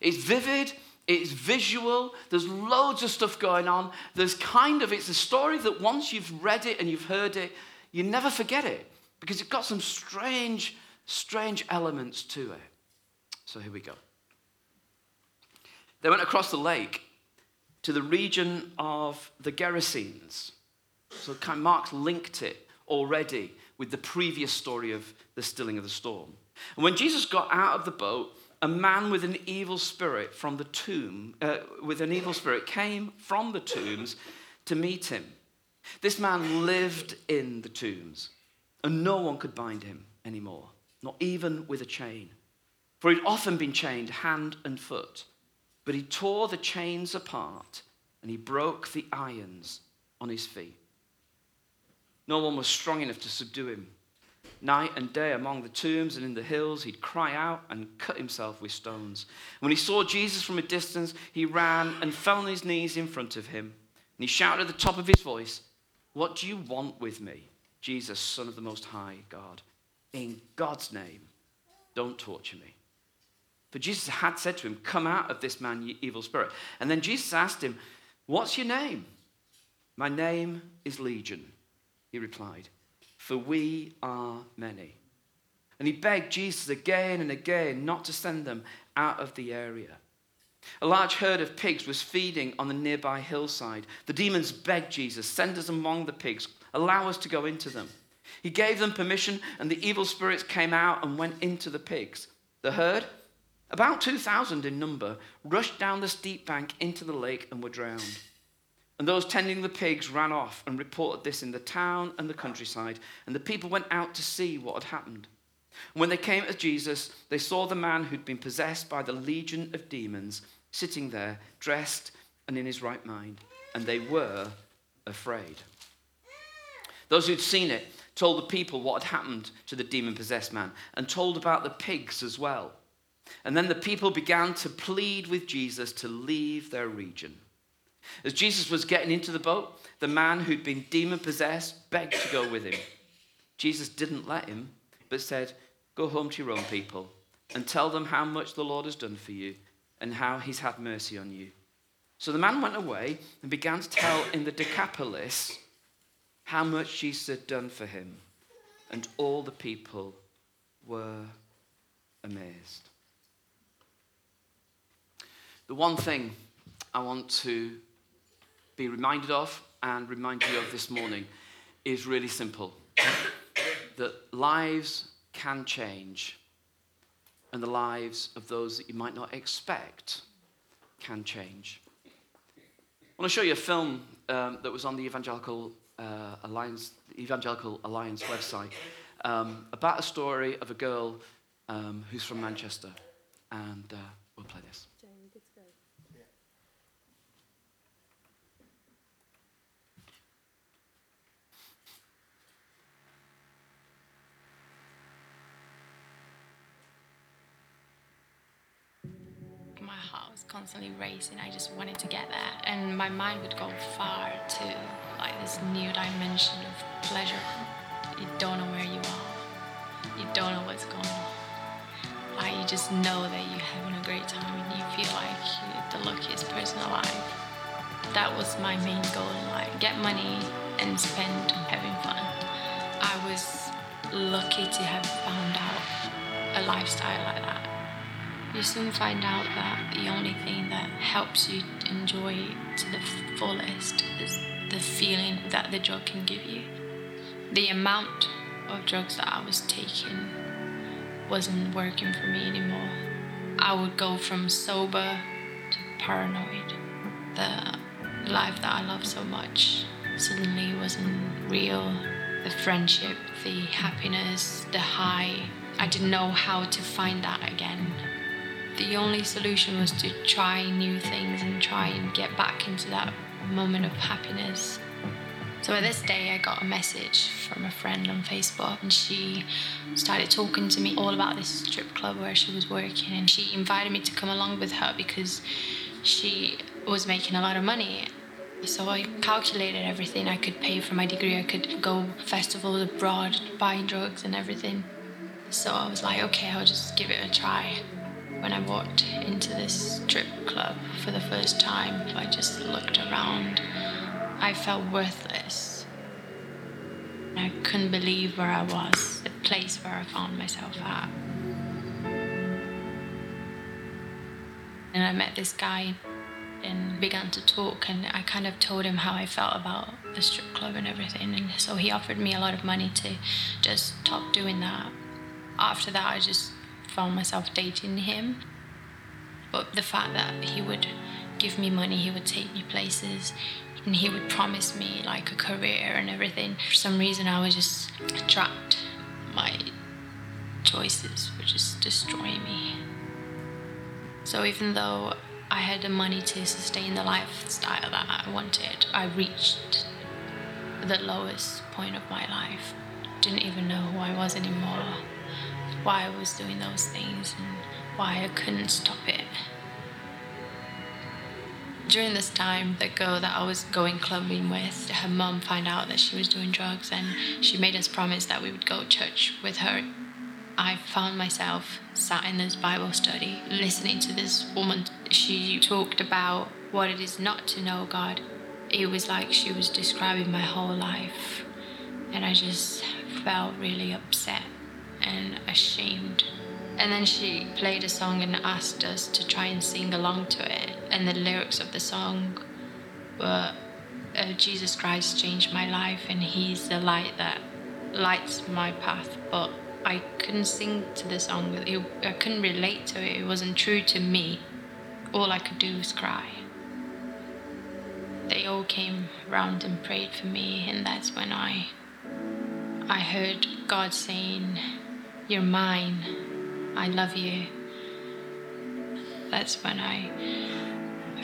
It's 0.00 0.16
vivid, 0.16 0.72
it's 1.06 1.32
visual, 1.32 2.14
there's 2.30 2.46
loads 2.46 3.02
of 3.02 3.10
stuff 3.10 3.38
going 3.38 3.68
on. 3.68 3.90
There's 4.14 4.34
kind 4.34 4.82
of, 4.82 4.92
it's 4.92 5.08
a 5.08 5.14
story 5.14 5.58
that 5.58 5.80
once 5.80 6.12
you've 6.12 6.42
read 6.42 6.66
it 6.66 6.78
and 6.78 6.88
you've 6.88 7.06
heard 7.06 7.36
it, 7.36 7.52
you 7.90 8.02
never 8.02 8.30
forget 8.30 8.64
it 8.64 8.90
because 9.20 9.40
it's 9.40 9.48
got 9.48 9.64
some 9.64 9.80
strange, 9.80 10.76
strange 11.06 11.64
elements 11.68 12.22
to 12.22 12.52
it. 12.52 12.60
So 13.44 13.58
here 13.58 13.72
we 13.72 13.80
go. 13.80 13.92
They 16.02 16.10
went 16.10 16.22
across 16.22 16.50
the 16.50 16.58
lake 16.58 17.02
to 17.86 17.92
the 17.92 18.02
region 18.02 18.72
of 18.80 19.30
the 19.38 19.52
Gerasenes. 19.52 20.50
So 21.10 21.34
kind 21.34 21.62
Mark's 21.62 21.92
linked 21.92 22.42
it 22.42 22.68
already 22.88 23.52
with 23.78 23.92
the 23.92 23.96
previous 23.96 24.52
story 24.52 24.90
of 24.90 25.14
the 25.36 25.42
stilling 25.42 25.78
of 25.78 25.84
the 25.84 25.90
storm. 25.90 26.32
And 26.74 26.82
when 26.82 26.96
Jesus 26.96 27.26
got 27.26 27.46
out 27.52 27.78
of 27.78 27.84
the 27.84 27.92
boat, 27.92 28.36
a 28.60 28.66
man 28.66 29.12
with 29.12 29.22
an 29.22 29.36
evil 29.46 29.78
spirit 29.78 30.34
from 30.34 30.56
the 30.56 30.64
tomb, 30.64 31.36
uh, 31.40 31.58
with 31.80 32.00
an 32.00 32.12
evil 32.12 32.32
spirit, 32.32 32.66
came 32.66 33.12
from 33.18 33.52
the 33.52 33.60
tombs 33.60 34.16
to 34.64 34.74
meet 34.74 35.04
him. 35.04 35.24
This 36.00 36.18
man 36.18 36.66
lived 36.66 37.14
in 37.28 37.62
the 37.62 37.68
tombs, 37.68 38.30
and 38.82 39.04
no 39.04 39.18
one 39.18 39.38
could 39.38 39.54
bind 39.54 39.84
him 39.84 40.06
anymore, 40.24 40.70
not 41.04 41.14
even 41.20 41.68
with 41.68 41.82
a 41.82 41.86
chain. 41.86 42.30
For 42.98 43.12
he'd 43.12 43.22
often 43.24 43.56
been 43.56 43.72
chained 43.72 44.10
hand 44.10 44.56
and 44.64 44.80
foot, 44.80 45.24
but 45.86 45.94
he 45.94 46.02
tore 46.02 46.48
the 46.48 46.56
chains 46.58 47.14
apart 47.14 47.82
and 48.20 48.30
he 48.30 48.36
broke 48.36 48.92
the 48.92 49.06
irons 49.12 49.80
on 50.20 50.28
his 50.28 50.44
feet. 50.44 50.76
No 52.28 52.40
one 52.40 52.56
was 52.56 52.66
strong 52.66 53.00
enough 53.00 53.20
to 53.20 53.28
subdue 53.28 53.68
him. 53.68 53.86
Night 54.60 54.90
and 54.96 55.12
day 55.12 55.32
among 55.32 55.62
the 55.62 55.68
tombs 55.68 56.16
and 56.16 56.24
in 56.24 56.34
the 56.34 56.42
hills, 56.42 56.82
he'd 56.82 57.00
cry 57.00 57.34
out 57.34 57.62
and 57.70 57.86
cut 57.98 58.16
himself 58.16 58.60
with 58.60 58.72
stones. 58.72 59.26
When 59.60 59.70
he 59.70 59.76
saw 59.76 60.02
Jesus 60.02 60.42
from 60.42 60.58
a 60.58 60.62
distance, 60.62 61.14
he 61.32 61.44
ran 61.44 61.94
and 62.02 62.12
fell 62.12 62.38
on 62.38 62.46
his 62.46 62.64
knees 62.64 62.96
in 62.96 63.06
front 63.06 63.36
of 63.36 63.46
him. 63.46 63.66
And 63.66 64.24
he 64.24 64.26
shouted 64.26 64.62
at 64.62 64.66
the 64.66 64.72
top 64.72 64.98
of 64.98 65.06
his 65.06 65.22
voice, 65.22 65.60
What 66.14 66.36
do 66.36 66.48
you 66.48 66.56
want 66.56 67.00
with 67.00 67.20
me, 67.20 67.48
Jesus, 67.80 68.18
Son 68.18 68.48
of 68.48 68.56
the 68.56 68.62
Most 68.62 68.86
High 68.86 69.18
God? 69.28 69.62
In 70.12 70.40
God's 70.56 70.92
name, 70.92 71.20
don't 71.94 72.18
torture 72.18 72.56
me. 72.56 72.74
For 73.70 73.78
Jesus 73.78 74.08
had 74.08 74.38
said 74.38 74.56
to 74.58 74.66
him, 74.66 74.80
Come 74.82 75.06
out 75.06 75.30
of 75.30 75.40
this 75.40 75.60
man, 75.60 75.82
you 75.82 75.96
evil 76.00 76.22
spirit. 76.22 76.50
And 76.80 76.90
then 76.90 77.00
Jesus 77.00 77.32
asked 77.32 77.62
him, 77.62 77.78
What's 78.26 78.56
your 78.56 78.66
name? 78.66 79.06
My 79.96 80.08
name 80.08 80.62
is 80.84 81.00
Legion, 81.00 81.52
he 82.12 82.18
replied 82.18 82.68
for 83.26 83.36
we 83.36 83.92
are 84.04 84.44
many. 84.56 84.94
And 85.80 85.88
he 85.88 85.92
begged 85.92 86.30
Jesus 86.30 86.68
again 86.68 87.20
and 87.20 87.32
again 87.32 87.84
not 87.84 88.04
to 88.04 88.12
send 88.12 88.44
them 88.44 88.62
out 88.96 89.18
of 89.18 89.34
the 89.34 89.52
area. 89.52 89.96
A 90.80 90.86
large 90.86 91.14
herd 91.14 91.40
of 91.40 91.56
pigs 91.56 91.88
was 91.88 92.00
feeding 92.00 92.54
on 92.56 92.68
the 92.68 92.74
nearby 92.74 93.20
hillside. 93.20 93.84
The 94.06 94.12
demons 94.12 94.52
begged 94.52 94.92
Jesus, 94.92 95.26
Send 95.26 95.58
us 95.58 95.68
among 95.68 96.06
the 96.06 96.12
pigs, 96.12 96.46
allow 96.72 97.08
us 97.08 97.16
to 97.18 97.28
go 97.28 97.46
into 97.46 97.68
them. 97.68 97.88
He 98.44 98.50
gave 98.50 98.78
them 98.78 98.92
permission, 98.92 99.40
and 99.58 99.68
the 99.68 99.84
evil 99.84 100.04
spirits 100.04 100.44
came 100.44 100.72
out 100.72 101.04
and 101.04 101.18
went 101.18 101.42
into 101.42 101.68
the 101.68 101.80
pigs. 101.80 102.28
The 102.62 102.70
herd, 102.70 103.06
about 103.70 104.00
2,000 104.00 104.64
in 104.64 104.78
number, 104.78 105.16
rushed 105.44 105.78
down 105.78 106.00
the 106.00 106.08
steep 106.08 106.46
bank 106.46 106.74
into 106.80 107.04
the 107.04 107.12
lake 107.12 107.48
and 107.50 107.62
were 107.62 107.68
drowned. 107.68 108.18
And 108.98 109.06
those 109.06 109.26
tending 109.26 109.60
the 109.60 109.68
pigs 109.68 110.10
ran 110.10 110.32
off 110.32 110.62
and 110.66 110.78
reported 110.78 111.24
this 111.24 111.42
in 111.42 111.50
the 111.50 111.58
town 111.58 112.12
and 112.18 112.30
the 112.30 112.34
countryside. 112.34 112.98
And 113.26 113.34
the 113.34 113.40
people 113.40 113.68
went 113.68 113.86
out 113.90 114.14
to 114.14 114.22
see 114.22 114.56
what 114.56 114.82
had 114.82 114.84
happened. 114.84 115.26
And 115.94 116.00
when 116.00 116.08
they 116.08 116.16
came 116.16 116.44
to 116.46 116.54
Jesus, 116.54 117.10
they 117.28 117.38
saw 117.38 117.66
the 117.66 117.74
man 117.74 118.04
who'd 118.04 118.24
been 118.24 118.38
possessed 118.38 118.88
by 118.88 119.02
the 119.02 119.12
legion 119.12 119.70
of 119.74 119.88
demons 119.88 120.42
sitting 120.70 121.10
there, 121.10 121.38
dressed 121.60 122.12
and 122.48 122.56
in 122.56 122.66
his 122.66 122.82
right 122.82 123.04
mind, 123.04 123.40
and 123.74 123.84
they 123.84 123.98
were 123.98 124.48
afraid. 125.06 125.56
Those 127.08 127.26
who'd 127.26 127.40
seen 127.40 127.70
it 127.70 127.86
told 128.14 128.38
the 128.38 128.46
people 128.46 128.80
what 128.80 129.02
had 129.02 129.10
happened 129.10 129.50
to 129.66 129.76
the 129.76 129.84
demon 129.84 130.14
possessed 130.14 130.52
man 130.52 130.72
and 130.94 131.08
told 131.08 131.36
about 131.36 131.62
the 131.62 131.70
pigs 131.70 132.22
as 132.22 132.38
well. 132.38 132.72
And 133.44 133.56
then 133.56 133.68
the 133.68 133.74
people 133.74 134.10
began 134.10 134.54
to 134.54 134.68
plead 134.68 135.26
with 135.26 135.46
Jesus 135.46 135.92
to 135.94 136.08
leave 136.08 136.70
their 136.70 136.88
region. 136.88 137.38
As 138.24 138.32
Jesus 138.32 138.70
was 138.70 138.84
getting 138.84 139.10
into 139.10 139.32
the 139.32 139.38
boat, 139.38 139.80
the 139.98 140.08
man 140.08 140.40
who'd 140.40 140.64
been 140.64 140.86
demon 140.90 141.18
possessed 141.18 141.90
begged 141.90 142.14
to 142.14 142.32
go 142.32 142.48
with 142.48 142.64
him. 142.64 142.78
Jesus 143.58 143.88
didn't 143.88 144.28
let 144.28 144.48
him, 144.48 144.70
but 145.08 145.20
said, 145.20 145.52
Go 145.94 146.08
home 146.08 146.28
to 146.30 146.44
your 146.44 146.52
own 146.52 146.64
people 146.64 147.08
and 147.54 147.66
tell 147.66 147.88
them 147.88 148.04
how 148.04 148.24
much 148.24 148.54
the 148.54 148.64
Lord 148.64 148.84
has 148.84 148.96
done 148.96 149.16
for 149.16 149.32
you 149.32 149.54
and 150.00 150.12
how 150.12 150.38
he's 150.38 150.58
had 150.58 150.78
mercy 150.78 151.16
on 151.16 151.32
you. 151.32 151.50
So 152.18 152.32
the 152.32 152.38
man 152.38 152.60
went 152.60 152.76
away 152.76 153.18
and 153.42 153.50
began 153.50 153.80
to 153.80 153.88
tell 153.88 154.24
in 154.32 154.44
the 154.44 154.52
Decapolis 154.52 155.58
how 156.44 156.64
much 156.64 156.98
Jesus 156.98 157.26
had 157.26 157.46
done 157.46 157.68
for 157.68 157.86
him. 157.86 158.18
And 158.90 159.08
all 159.16 159.42
the 159.42 159.50
people 159.50 160.14
were 160.86 161.24
amazed. 162.22 162.90
The 165.68 165.74
one 165.74 165.96
thing 165.96 166.30
I 166.94 167.00
want 167.00 167.28
to 167.42 167.72
be 168.76 168.86
reminded 168.86 169.32
of 169.32 169.60
and 169.82 170.08
remind 170.08 170.44
you 170.48 170.58
of 170.58 170.70
this 170.70 170.90
morning 170.90 171.26
is 171.84 172.06
really 172.06 172.28
simple 172.28 172.72
that 173.96 174.12
lives 174.32 175.08
can 175.32 175.64
change, 175.64 176.38
and 177.52 177.60
the 177.60 177.68
lives 177.68 178.28
of 178.36 178.46
those 178.46 178.78
that 178.78 178.88
you 178.88 178.94
might 178.94 179.16
not 179.16 179.34
expect 179.34 180.20
can 181.00 181.24
change. 181.24 181.82
I 182.06 182.10
want 183.18 183.28
to 183.30 183.34
show 183.34 183.42
you 183.42 183.54
a 183.54 183.56
film 183.56 184.02
um, 184.28 184.58
that 184.62 184.70
was 184.70 184.84
on 184.84 184.94
the 184.94 185.02
Evangelical 185.02 185.72
uh, 185.98 186.36
Alliance, 186.44 186.92
Evangelical 187.18 187.80
Alliance 187.84 188.22
website 188.22 188.70
um, 189.24 189.66
about 189.72 189.98
a 189.98 190.02
story 190.02 190.58
of 190.60 190.70
a 190.70 190.74
girl 190.74 191.16
um, 191.68 192.04
who's 192.12 192.22
from 192.22 192.40
Manchester, 192.40 192.92
and 193.50 193.92
uh, 193.92 193.96
we'll 194.36 194.46
play 194.46 194.60
this. 194.68 194.86
Constantly 210.44 210.92
racing. 211.00 211.38
I 211.38 211.50
just 211.50 211.72
wanted 211.74 211.98
to 211.98 212.06
get 212.08 212.28
there. 212.28 212.52
And 212.64 212.96
my 212.96 213.08
mind 213.08 213.42
would 213.42 213.56
go 213.56 213.70
far 213.96 214.30
to 214.30 214.64
like 215.18 215.38
this 215.40 215.58
new 215.72 215.90
dimension 215.92 216.58
of 216.60 217.02
pleasure. 217.02 217.40
You 218.20 218.26
don't 218.38 218.58
know 218.58 218.70
where 218.72 218.84
you 218.84 218.98
are. 218.98 220.18
You 220.18 220.26
don't 220.34 220.52
know 220.52 220.62
what's 220.66 220.84
going 220.84 221.06
on. 221.06 222.36
Like 222.36 222.56
you 222.56 222.66
just 222.66 222.92
know 222.92 223.22
that 223.22 223.44
you're 223.50 223.60
having 223.60 223.98
a 223.98 224.04
great 224.04 224.28
time 224.28 224.60
and 224.60 224.78
you 224.78 224.84
feel 224.96 225.14
like 225.14 225.36
you're 225.72 226.00
the 226.00 226.10
luckiest 226.10 226.48
person 226.50 226.78
alive. 226.80 227.16
That 228.12 228.34
was 228.36 228.58
my 228.60 228.76
main 228.84 229.02
goal 229.14 229.28
in 229.40 229.46
life. 229.48 229.72
Get 229.80 229.96
money 229.98 230.38
and 230.78 231.00
spend 231.00 231.50
having 231.52 231.94
fun. 232.02 232.20
I 233.00 233.30
was 233.30 233.70
lucky 234.12 234.64
to 234.64 234.82
have 234.82 235.06
found 235.24 235.56
out 235.56 236.62
a 236.62 236.66
lifestyle 236.66 237.24
like 237.24 237.42
that 237.42 237.65
you 238.56 238.62
soon 238.62 238.90
find 238.90 239.22
out 239.22 239.44
that 239.54 239.92
the 239.94 240.08
only 240.08 240.32
thing 240.32 240.70
that 240.70 240.88
helps 240.88 241.50
you 241.50 241.62
enjoy 241.90 242.34
to 242.78 242.90
the 242.90 243.00
fullest 243.36 244.02
is 244.18 244.38
the 244.70 244.80
feeling 244.80 245.38
that 245.50 245.70
the 245.70 245.78
drug 245.78 246.06
can 246.06 246.24
give 246.24 246.42
you. 246.42 246.62
The 247.52 247.68
amount 247.68 248.28
of 248.68 248.86
drugs 248.86 249.18
that 249.18 249.28
I 249.28 249.44
was 249.44 249.60
taking 249.62 250.30
wasn't 251.28 251.74
working 251.74 252.14
for 252.14 252.28
me 252.28 252.46
anymore. 252.46 252.88
I 253.58 253.74
would 253.74 253.98
go 253.98 254.16
from 254.16 254.48
sober 254.48 255.20
to 255.70 255.78
paranoid. 255.98 256.72
The 257.34 257.78
life 258.30 258.56
that 258.62 258.72
I 258.72 258.86
loved 258.86 259.06
so 259.06 259.22
much 259.22 259.84
suddenly 260.16 260.74
wasn't 260.78 261.50
real. 261.50 261.92
The 262.42 262.50
friendship, 262.50 263.18
the 263.44 263.60
happiness, 263.66 264.64
the 264.72 264.78
high. 264.78 265.50
I 265.78 265.88
didn't 265.88 266.10
know 266.10 266.30
how 266.30 266.64
to 266.64 266.80
find 266.80 267.22
that 267.22 267.52
again 267.52 267.92
the 268.76 268.96
only 268.96 269.22
solution 269.22 269.78
was 269.78 269.92
to 269.92 270.10
try 270.24 270.68
new 270.70 271.00
things 271.00 271.42
and 271.42 271.62
try 271.62 271.88
and 271.88 272.14
get 272.14 272.36
back 272.36 272.68
into 272.68 272.88
that 272.90 273.12
moment 273.50 273.84
of 273.86 273.92
happiness. 273.92 274.78
So 275.62 275.72
at 275.72 275.82
this 275.82 276.02
day, 276.02 276.32
I 276.32 276.38
got 276.38 276.62
a 276.62 276.64
message 276.64 277.28
from 277.28 277.64
a 277.64 277.70
friend 277.70 278.08
on 278.08 278.22
Facebook, 278.22 278.80
and 278.82 278.92
she 278.92 279.44
started 279.94 280.30
talking 280.30 280.68
to 280.68 280.80
me 280.80 280.94
all 280.96 281.12
about 281.12 281.36
this 281.36 281.48
strip 281.48 281.92
club 281.94 282.20
where 282.20 282.34
she 282.34 282.54
was 282.54 282.70
working, 282.70 283.14
and 283.14 283.28
she 283.28 283.52
invited 283.52 283.90
me 283.90 284.00
to 284.00 284.12
come 284.12 284.28
along 284.28 284.60
with 284.60 284.72
her 284.72 284.94
because 284.96 285.42
she 286.02 286.58
was 286.86 287.06
making 287.06 287.34
a 287.34 287.40
lot 287.40 287.56
of 287.56 287.64
money. 287.64 288.06
So 288.64 288.88
I 288.88 289.02
calculated 289.22 289.84
everything 289.84 290.28
I 290.28 290.36
could 290.36 290.60
pay 290.60 290.80
for 290.80 290.94
my 290.94 291.04
degree. 291.04 291.36
I 291.36 291.42
could 291.42 291.82
go 291.82 292.06
festivals 292.24 292.82
abroad, 292.82 293.40
buy 293.58 293.82
drugs 293.82 294.24
and 294.24 294.34
everything. 294.36 294.84
So 295.50 295.72
I 295.72 295.88
was 295.90 296.02
like, 296.02 296.22
okay, 296.22 296.48
I'll 296.50 296.64
just 296.64 296.96
give 296.96 297.10
it 297.10 297.24
a 297.24 297.30
try 297.30 297.80
when 298.46 298.52
I 298.52 298.60
walked 298.60 299.04
into 299.24 299.48
this 299.54 299.96
strip 299.96 300.46
club 300.46 300.76
for 301.02 301.10
the 301.10 301.18
first 301.18 301.58
time, 301.58 302.16
I 302.16 302.26
just 302.26 302.60
looked 302.60 302.96
around. 302.96 303.60
I 304.38 304.54
felt 304.54 304.88
worthless. 304.92 305.84
I 307.36 307.50
couldn't 307.64 307.90
believe 307.90 308.38
where 308.38 308.52
I 308.52 308.62
was, 308.62 309.20
the 309.24 309.30
place 309.42 309.82
where 309.82 309.94
I 309.94 310.04
found 310.04 310.38
myself 310.38 310.80
at. 310.80 311.08
And 314.94 315.02
I 315.02 315.10
met 315.10 315.34
this 315.34 315.52
guy 315.52 315.96
and 316.62 317.00
began 317.00 317.32
to 317.32 317.44
talk 317.44 317.90
and 317.90 318.06
I 318.12 318.22
kind 318.22 318.46
of 318.46 318.60
told 318.60 318.84
him 318.84 318.98
how 318.98 319.14
I 319.14 319.26
felt 319.26 319.56
about 319.56 319.88
the 320.14 320.22
strip 320.22 320.54
club 320.54 320.76
and 320.76 320.86
everything 320.86 321.34
and 321.34 321.50
so 321.58 321.74
he 321.74 321.90
offered 321.90 322.18
me 322.18 322.32
a 322.32 322.38
lot 322.38 322.54
of 322.54 322.62
money 322.62 322.92
to 322.94 323.16
just 323.60 323.98
stop 324.04 324.32
doing 324.32 324.60
that. 324.60 324.92
After 325.58 325.90
that 325.90 326.06
I 326.06 326.20
just 326.20 326.52
found 326.96 327.14
myself 327.14 327.52
dating 327.52 327.98
him. 327.98 328.40
But 329.52 329.74
the 329.74 329.82
fact 329.82 330.14
that 330.14 330.42
he 330.42 330.62
would 330.62 330.86
give 331.38 331.58
me 331.58 331.68
money, 331.68 331.98
he 331.98 332.10
would 332.10 332.24
take 332.24 332.54
me 332.54 332.64
places, 332.66 333.34
and 333.84 333.94
he 333.94 334.08
would 334.08 334.30
promise 334.30 334.74
me 334.74 335.02
like 335.04 335.30
a 335.30 335.36
career 335.36 335.92
and 335.94 336.08
everything. 336.08 336.56
For 336.68 336.74
some 336.74 336.98
reason, 336.98 337.28
I 337.28 337.40
was 337.40 337.54
just 337.54 337.90
trapped. 338.26 338.78
My 339.34 339.58
choices 340.64 341.30
were 341.36 341.44
just 341.44 341.82
destroying 341.82 342.42
me. 342.42 342.76
So 344.24 344.44
even 344.44 344.72
though 344.72 345.14
I 345.50 345.60
had 345.60 345.82
the 345.82 345.90
money 345.90 346.22
to 346.22 346.46
sustain 346.46 346.94
the 346.94 347.04
lifestyle 347.04 347.90
that 347.90 348.24
I 348.26 348.32
wanted, 348.32 348.86
I 348.92 349.04
reached 349.04 349.86
the 350.84 350.98
lowest 350.98 351.62
point 351.72 351.94
of 351.94 352.02
my 352.10 352.26
life. 352.28 352.72
Didn't 353.20 353.42
even 353.42 353.68
know 353.68 353.82
who 353.92 353.98
I 353.98 354.16
was 354.16 354.34
anymore 354.34 354.82
why 355.86 356.04
I 356.04 356.18
was 356.18 356.36
doing 356.36 356.58
those 356.58 356.86
things 356.86 357.36
and 357.38 357.46
why 357.96 358.24
I 358.24 358.28
couldn't 358.34 358.70
stop 358.70 359.06
it. 359.06 359.24
During 361.86 362.12
this 362.12 362.28
time, 362.28 362.76
the 362.80 362.88
girl 362.88 363.20
that 363.20 363.36
I 363.36 363.46
was 363.46 363.62
going 363.70 364.00
clubbing 364.00 364.50
with, 364.50 364.90
her 364.90 365.08
mum 365.08 365.40
found 365.40 365.68
out 365.68 365.86
that 365.86 366.00
she 366.00 366.16
was 366.16 366.28
doing 366.28 366.50
drugs 366.50 366.90
and 366.90 367.06
she 367.40 367.56
made 367.56 367.76
us 367.76 367.86
promise 367.86 368.26
that 368.26 368.42
we 368.42 368.50
would 368.50 368.66
go 368.66 368.80
to 368.80 368.88
church 368.88 369.34
with 369.44 369.58
her. 369.58 369.84
I 370.58 370.74
found 370.74 371.16
myself 371.16 371.78
sat 371.94 372.24
in 372.24 372.38
this 372.38 372.56
Bible 372.56 372.92
study 372.92 373.40
listening 373.48 374.00
to 374.00 374.12
this 374.12 374.44
woman. 374.56 374.86
She 375.10 375.60
talked 375.60 376.00
about 376.00 376.48
what 376.72 376.90
it 376.90 376.98
is 376.98 377.20
not 377.20 377.46
to 377.48 377.62
know 377.62 377.86
God. 377.88 378.20
It 378.70 378.86
was 378.86 379.08
like 379.08 379.32
she 379.32 379.52
was 379.52 379.68
describing 379.68 380.32
my 380.32 380.40
whole 380.40 380.74
life. 380.74 381.44
And 382.12 382.24
I 382.24 382.32
just 382.34 382.82
felt 383.22 383.54
really 383.56 383.92
upset 383.92 384.42
and 385.06 385.40
ashamed. 385.48 386.24
And 386.76 386.92
then 386.92 387.06
she 387.06 387.46
played 387.56 387.84
a 387.84 387.88
song 387.88 388.22
and 388.22 388.36
asked 388.36 388.84
us 388.84 389.06
to 389.08 389.26
try 389.26 389.46
and 389.46 389.62
sing 389.62 389.94
along 389.94 390.26
to 390.26 390.44
it. 390.44 390.72
And 390.90 391.08
the 391.08 391.14
lyrics 391.14 391.60
of 391.60 391.72
the 391.72 391.80
song 391.80 392.38
were 393.18 393.52
uh, 394.14 394.32
Jesus 394.32 394.76
Christ 394.76 395.18
changed 395.18 395.52
my 395.52 395.68
life, 395.70 396.02
and 396.08 396.22
He's 396.22 396.68
the 396.68 396.80
light 396.80 397.12
that 397.18 397.40
lights 397.92 398.46
my 398.48 398.72
path. 398.72 399.16
But 399.30 399.50
I 399.84 399.98
couldn't 400.18 400.46
sing 400.46 400.84
to 400.96 401.08
the 401.08 401.20
song, 401.20 401.56
I 402.02 402.12
couldn't 402.12 402.42
relate 402.42 402.86
to 402.88 403.02
it, 403.02 403.20
it 403.20 403.26
wasn't 403.26 403.56
true 403.56 403.82
to 403.82 404.00
me. 404.00 404.40
All 405.12 405.30
I 405.30 405.38
could 405.38 405.58
do 405.58 405.78
was 405.78 405.92
cry. 405.92 406.30
They 408.28 408.44
all 408.44 408.64
came 408.64 409.08
round 409.30 409.62
and 409.64 409.82
prayed 409.82 410.10
for 410.12 410.26
me, 410.26 410.66
and 410.68 410.84
that's 410.84 411.14
when 411.14 411.32
I 411.32 411.68
I 412.88 413.00
heard 413.00 413.46
God 413.66 413.92
saying, 413.92 414.58
you're 415.28 415.42
mine. 415.42 416.74
I 416.76 416.88
love 416.88 417.16
you. 417.16 417.46
That's 419.30 419.62
when 419.62 419.80
I 419.80 420.10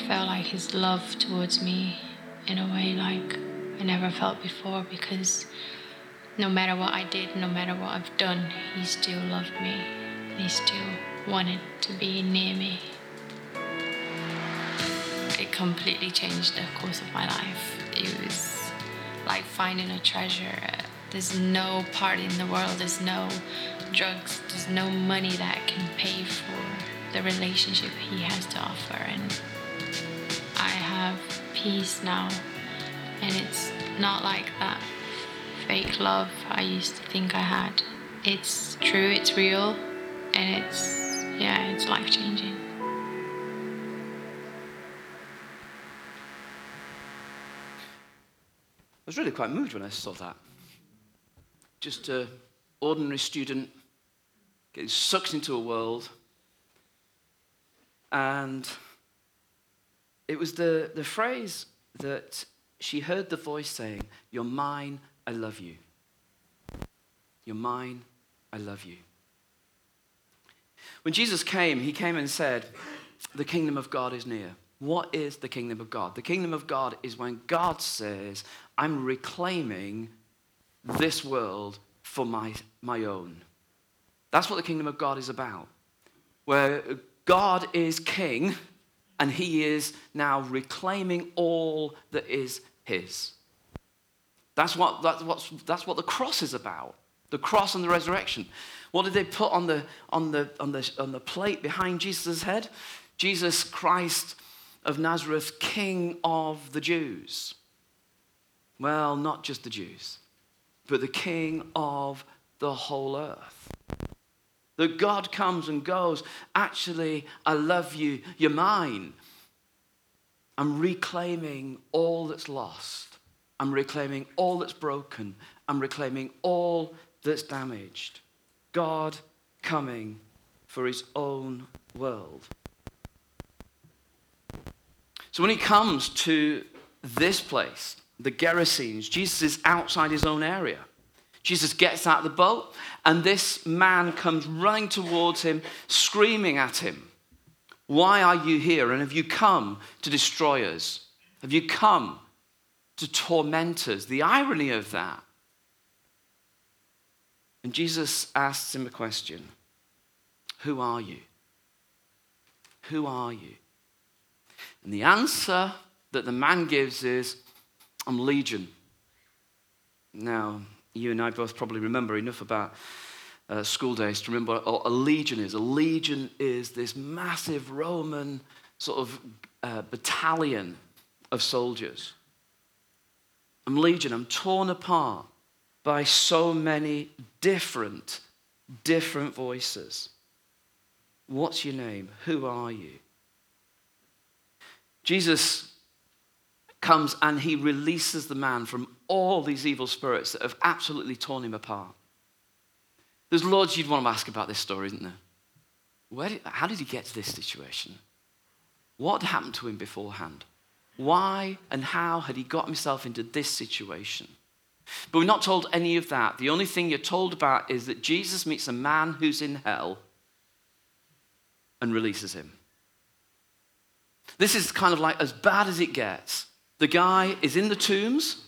felt 0.09 0.27
like 0.27 0.47
his 0.47 0.75
love 0.75 1.19
towards 1.19 1.63
me 1.63 1.99
in 2.47 2.59
a 2.59 2.67
way 2.67 2.95
like 2.95 3.39
I 3.81 3.85
never 3.85 4.11
felt 4.11 4.43
before 4.43 4.85
because 4.91 5.47
no 6.37 6.49
matter 6.49 6.75
what 6.75 6.93
I 6.93 7.05
did, 7.05 7.37
no 7.37 7.49
matter 7.49 7.75
what 7.75 7.91
I've 7.91 8.17
done, 8.17 8.51
he 8.75 8.85
still 8.85 9.23
loved 9.25 9.53
me. 9.63 9.81
He 10.37 10.49
still 10.49 10.91
wanted 11.29 11.61
to 11.83 11.93
be 11.93 12.23
near 12.23 12.57
me. 12.57 12.81
It 15.39 15.53
completely 15.53 16.11
changed 16.11 16.57
the 16.57 16.65
course 16.79 17.01
of 17.01 17.13
my 17.13 17.27
life. 17.27 17.79
It 17.93 18.25
was 18.25 18.73
like 19.27 19.45
finding 19.45 19.91
a 19.91 20.01
treasure. 20.01 20.59
There's 21.13 21.39
no 21.39 21.85
party 21.93 22.25
in 22.25 22.39
the 22.39 22.47
world, 22.47 22.71
there's 22.79 23.03
no 23.03 23.29
drugs, 23.93 24.41
there's 24.49 24.67
no 24.69 24.89
money 24.89 25.37
that 25.37 25.59
can 25.67 25.87
pay 25.99 26.25
for 26.25 27.13
the 27.13 27.23
relationship 27.23 27.91
he 27.91 28.23
has 28.23 28.47
to 28.47 28.59
offer. 28.59 28.97
And 28.97 29.41
I 30.57 30.71
have 30.71 31.19
peace 31.53 32.03
now. 32.03 32.31
And 33.21 33.37
it's 33.37 33.71
not 34.01 34.25
like 34.25 34.47
that 34.59 34.81
fake 35.67 36.01
love 36.01 36.31
I 36.49 36.63
used 36.63 36.97
to 36.97 37.03
think 37.03 37.35
I 37.35 37.41
had. 37.41 37.83
It's 38.25 38.79
true, 38.81 39.11
it's 39.11 39.37
real, 39.37 39.77
and 40.33 40.65
it's, 40.65 40.97
yeah, 41.39 41.73
it's 41.73 41.87
life 41.89 42.11
changing. 42.11 42.57
I 49.05 49.05
was 49.05 49.19
really 49.19 49.31
quite 49.31 49.51
moved 49.51 49.75
when 49.75 49.83
I 49.83 49.91
saw 49.91 50.13
that. 50.13 50.37
Just 51.83 52.09
an 52.09 52.29
ordinary 52.81 53.19
student 53.19 53.69
getting 54.73 54.89
sucked 54.89 55.35
into 55.35 55.55
a 55.55 55.59
world. 55.59 56.09
And 58.13 58.69
it 60.29 60.39
was 60.39 60.53
the, 60.53 60.93
the 60.95 61.03
phrase 61.03 61.67
that 61.99 62.45
she 62.79 63.01
heard 63.01 63.31
the 63.31 63.37
voice 63.37 63.69
saying, 63.69 64.03
You're 64.31 64.45
mine, 64.45 65.01
I 65.27 65.33
love 65.33 65.59
you. 65.59 65.75
You're 67.45 67.57
mine, 67.57 68.03
I 68.53 68.59
love 68.59 68.85
you. 68.85 68.99
When 71.03 71.13
Jesus 71.13 71.43
came, 71.43 71.81
he 71.81 71.93
came 71.93 72.17
and 72.17 72.31
said, 72.31 72.65
The 73.35 73.45
kingdom 73.45 73.77
of 73.77 73.91
God 73.91 74.13
is 74.13 74.25
near. 74.25 74.55
What 74.79 75.13
is 75.13 75.39
the 75.39 75.49
kingdom 75.49 75.81
of 75.81 75.91
God? 75.91 76.15
The 76.15 76.23
kingdom 76.23 76.55
of 76.55 76.69
God 76.69 76.97
is 77.03 77.19
when 77.19 77.41
God 77.49 77.83
says, 77.83 78.45
I'm 78.79 79.05
reclaiming 79.05 80.11
this 80.85 81.25
world 81.25 81.79
for 82.03 82.27
my, 82.27 82.55
my 82.81 83.05
own. 83.05 83.43
That's 84.31 84.49
what 84.49 84.57
the 84.57 84.63
kingdom 84.63 84.87
of 84.87 84.99
God 84.99 85.19
is 85.19 85.29
about. 85.29 85.69
Where 86.45 86.83
God 87.25 87.67
is 87.73 88.01
king 88.01 88.55
and 89.19 89.31
he 89.31 89.65
is 89.65 89.93
now 90.15 90.41
reclaiming 90.41 91.31
all 91.37 91.95
that 92.11 92.27
is 92.29 92.61
his. 92.85 93.33
That's 94.55 94.77
what, 94.77 95.03
that's, 95.03 95.23
what's, 95.23 95.49
that's 95.65 95.87
what 95.87 95.97
the 95.97 96.03
cross 96.03 96.43
is 96.43 96.55
about 96.55 96.97
the 97.33 97.39
cross 97.39 97.75
and 97.75 97.83
the 97.83 97.89
resurrection. 97.89 98.47
What 98.93 99.05
did 99.05 99.15
they 99.15 99.25
put 99.25 99.51
on 99.53 99.67
the, 99.67 99.85
on 100.11 100.31
the, 100.31 100.51
on 100.61 100.71
the, 100.71 100.89
on 100.99 101.13
the 101.13 101.19
plate 101.19 101.63
behind 101.63 102.01
Jesus' 102.01 102.45
head? 102.45 102.69
Jesus 103.17 103.65
Christ 103.65 104.37
of 104.85 104.99
Nazareth, 104.99 105.59
King 105.59 106.19
of 106.23 106.73
the 106.73 106.81
Jews. 106.81 107.55
Well, 108.79 109.17
not 109.17 109.43
just 109.45 109.65
the 109.65 109.71
Jews, 109.71 110.19
but 110.93 111.01
the 111.01 111.09
King 111.09 111.71
of 111.75 112.23
the 112.59 112.75
whole 112.75 113.17
earth. 113.17 113.71
That 114.77 114.99
God 114.99 115.33
comes 115.33 115.71
and 115.71 115.83
goes, 115.83 116.23
actually, 116.55 117.25
I 117.47 117.55
love 117.55 117.95
you, 117.95 118.21
you're 118.37 118.51
mine. 118.51 119.15
I'm 120.59 120.79
reclaiming 120.79 121.79
all 121.93 122.27
that's 122.27 122.47
lost. 122.47 123.17
I'm 123.59 123.73
reclaiming 123.73 124.27
all 124.37 124.59
that's 124.59 124.75
broken. 124.75 125.35
I'm 125.67 125.81
reclaiming 125.81 126.29
all 126.43 126.95
that's 127.25 127.43
damaged. 127.43 128.21
God 128.73 129.17
coming 129.63 130.21
for 130.67 130.85
his 130.85 131.05
own 131.17 131.69
world. 131.97 132.47
So 135.31 135.43
when 135.43 135.49
he 135.49 135.57
comes 135.57 136.11
to 136.11 136.67
this 137.03 137.41
place, 137.41 137.97
the 138.19 138.31
Gerasenes, 138.31 139.11
Jesus 139.11 139.43
is 139.43 139.61
outside 139.65 140.11
his 140.11 140.25
own 140.25 140.43
area. 140.43 140.79
Jesus 141.43 141.73
gets 141.73 142.07
out 142.07 142.19
of 142.19 142.25
the 142.25 142.31
boat, 142.31 142.73
and 143.05 143.25
this 143.25 143.67
man 143.67 144.13
comes 144.13 144.47
running 144.47 144.89
towards 144.89 145.43
him, 145.43 145.63
screaming 145.89 146.57
at 146.57 146.77
him, 146.79 147.11
Why 147.87 148.23
are 148.23 148.37
you 148.37 148.59
here? 148.59 148.93
And 148.93 149.01
have 149.01 149.13
you 149.13 149.25
come 149.25 149.81
to 150.03 150.11
destroy 150.11 150.65
us? 150.65 151.07
Have 151.41 151.53
you 151.53 151.67
come 151.67 152.21
to 152.99 153.11
torment 153.11 153.89
us? 153.89 154.05
The 154.05 154.23
irony 154.23 154.71
of 154.71 154.93
that. 154.93 155.23
And 157.65 157.73
Jesus 157.73 158.31
asks 158.35 158.75
him 158.75 158.87
a 158.87 158.91
question 158.91 159.49
Who 160.61 160.81
are 160.81 161.01
you? 161.01 161.19
Who 162.91 163.07
are 163.07 163.33
you? 163.33 163.57
And 164.85 164.93
the 164.93 165.03
answer 165.03 165.73
that 166.13 166.25
the 166.25 166.33
man 166.33 166.67
gives 166.67 167.05
is, 167.05 167.37
I'm 168.07 168.19
Legion. 168.19 168.69
Now, 170.13 170.63
you 170.95 171.11
and 171.11 171.23
I 171.23 171.31
both 171.31 171.57
probably 171.57 171.81
remember 171.81 172.17
enough 172.17 172.41
about 172.41 172.75
uh, 173.49 173.63
school 173.63 173.95
days 173.95 174.21
to 174.23 174.31
remember 174.31 174.61
what 174.61 174.83
a 174.85 174.91
legion 174.91 175.39
is. 175.39 175.55
A 175.55 175.59
legion 175.59 176.31
is 176.39 176.71
this 176.71 176.97
massive 176.97 177.71
Roman 177.71 178.41
sort 178.79 178.99
of 178.99 179.21
uh, 179.63 179.83
battalion 179.83 180.77
of 181.31 181.43
soldiers. 181.43 182.13
I'm 183.67 183.77
legion, 183.77 184.13
I'm 184.13 184.27
torn 184.27 184.71
apart 184.71 185.27
by 185.85 186.05
so 186.05 186.53
many 186.53 187.11
different, 187.41 188.21
different 188.85 189.35
voices. 189.35 190.11
What's 191.27 191.65
your 191.65 191.75
name? 191.75 192.09
Who 192.25 192.47
are 192.47 192.71
you? 192.71 192.99
Jesus 195.05 195.72
comes 196.83 197.17
and 197.23 197.41
he 197.41 197.57
releases 197.57 198.27
the 198.27 198.35
man 198.35 198.67
from 198.67 198.89
all 199.09 199.43
these 199.43 199.67
evil 199.67 199.87
spirits 199.87 200.33
that 200.33 200.43
have 200.43 200.57
absolutely 200.63 201.17
torn 201.17 201.45
him 201.45 201.55
apart. 201.55 201.95
There's 203.31 203.45
loads 203.45 203.79
you'd 203.79 203.89
want 203.89 204.05
to 204.05 204.11
ask 204.11 204.29
about 204.29 204.49
this 204.49 204.59
story, 204.59 204.89
isn't 204.89 205.03
there? 205.03 205.15
Where 206.11 206.29
did, 206.29 206.43
how 206.45 206.67
did 206.67 206.79
he 206.79 206.85
get 206.85 207.07
to 207.07 207.15
this 207.15 207.33
situation? 207.33 207.99
What 208.99 209.23
happened 209.23 209.55
to 209.55 209.69
him 209.69 209.79
beforehand? 209.79 210.45
Why 210.99 211.57
and 211.71 211.83
how 211.83 212.21
had 212.21 212.37
he 212.37 212.43
got 212.43 212.67
himself 212.67 213.07
into 213.07 213.23
this 213.23 213.49
situation? 213.49 214.29
But 215.11 215.21
we're 215.21 215.25
not 215.25 215.43
told 215.43 215.69
any 215.73 215.97
of 215.97 216.11
that. 216.11 216.37
The 216.37 216.51
only 216.51 216.67
thing 216.67 216.91
you're 216.91 216.99
told 216.99 217.33
about 217.33 217.71
is 217.71 217.87
that 217.87 218.03
Jesus 218.03 218.45
meets 218.45 218.69
a 218.69 218.73
man 218.73 219.15
who's 219.15 219.41
in 219.41 219.57
hell 219.65 219.99
and 221.81 221.95
releases 221.95 222.35
him. 222.35 222.53
This 224.39 224.55
is 224.55 224.73
kind 224.73 224.93
of 224.93 225.01
like 225.01 225.21
as 225.21 225.33
bad 225.33 225.69
as 225.69 225.81
it 225.81 225.95
gets. 225.95 226.47
The 226.83 226.89
guy 226.89 227.37
is 227.43 227.57
in 227.57 227.69
the 227.69 227.77
tombs. 227.77 228.45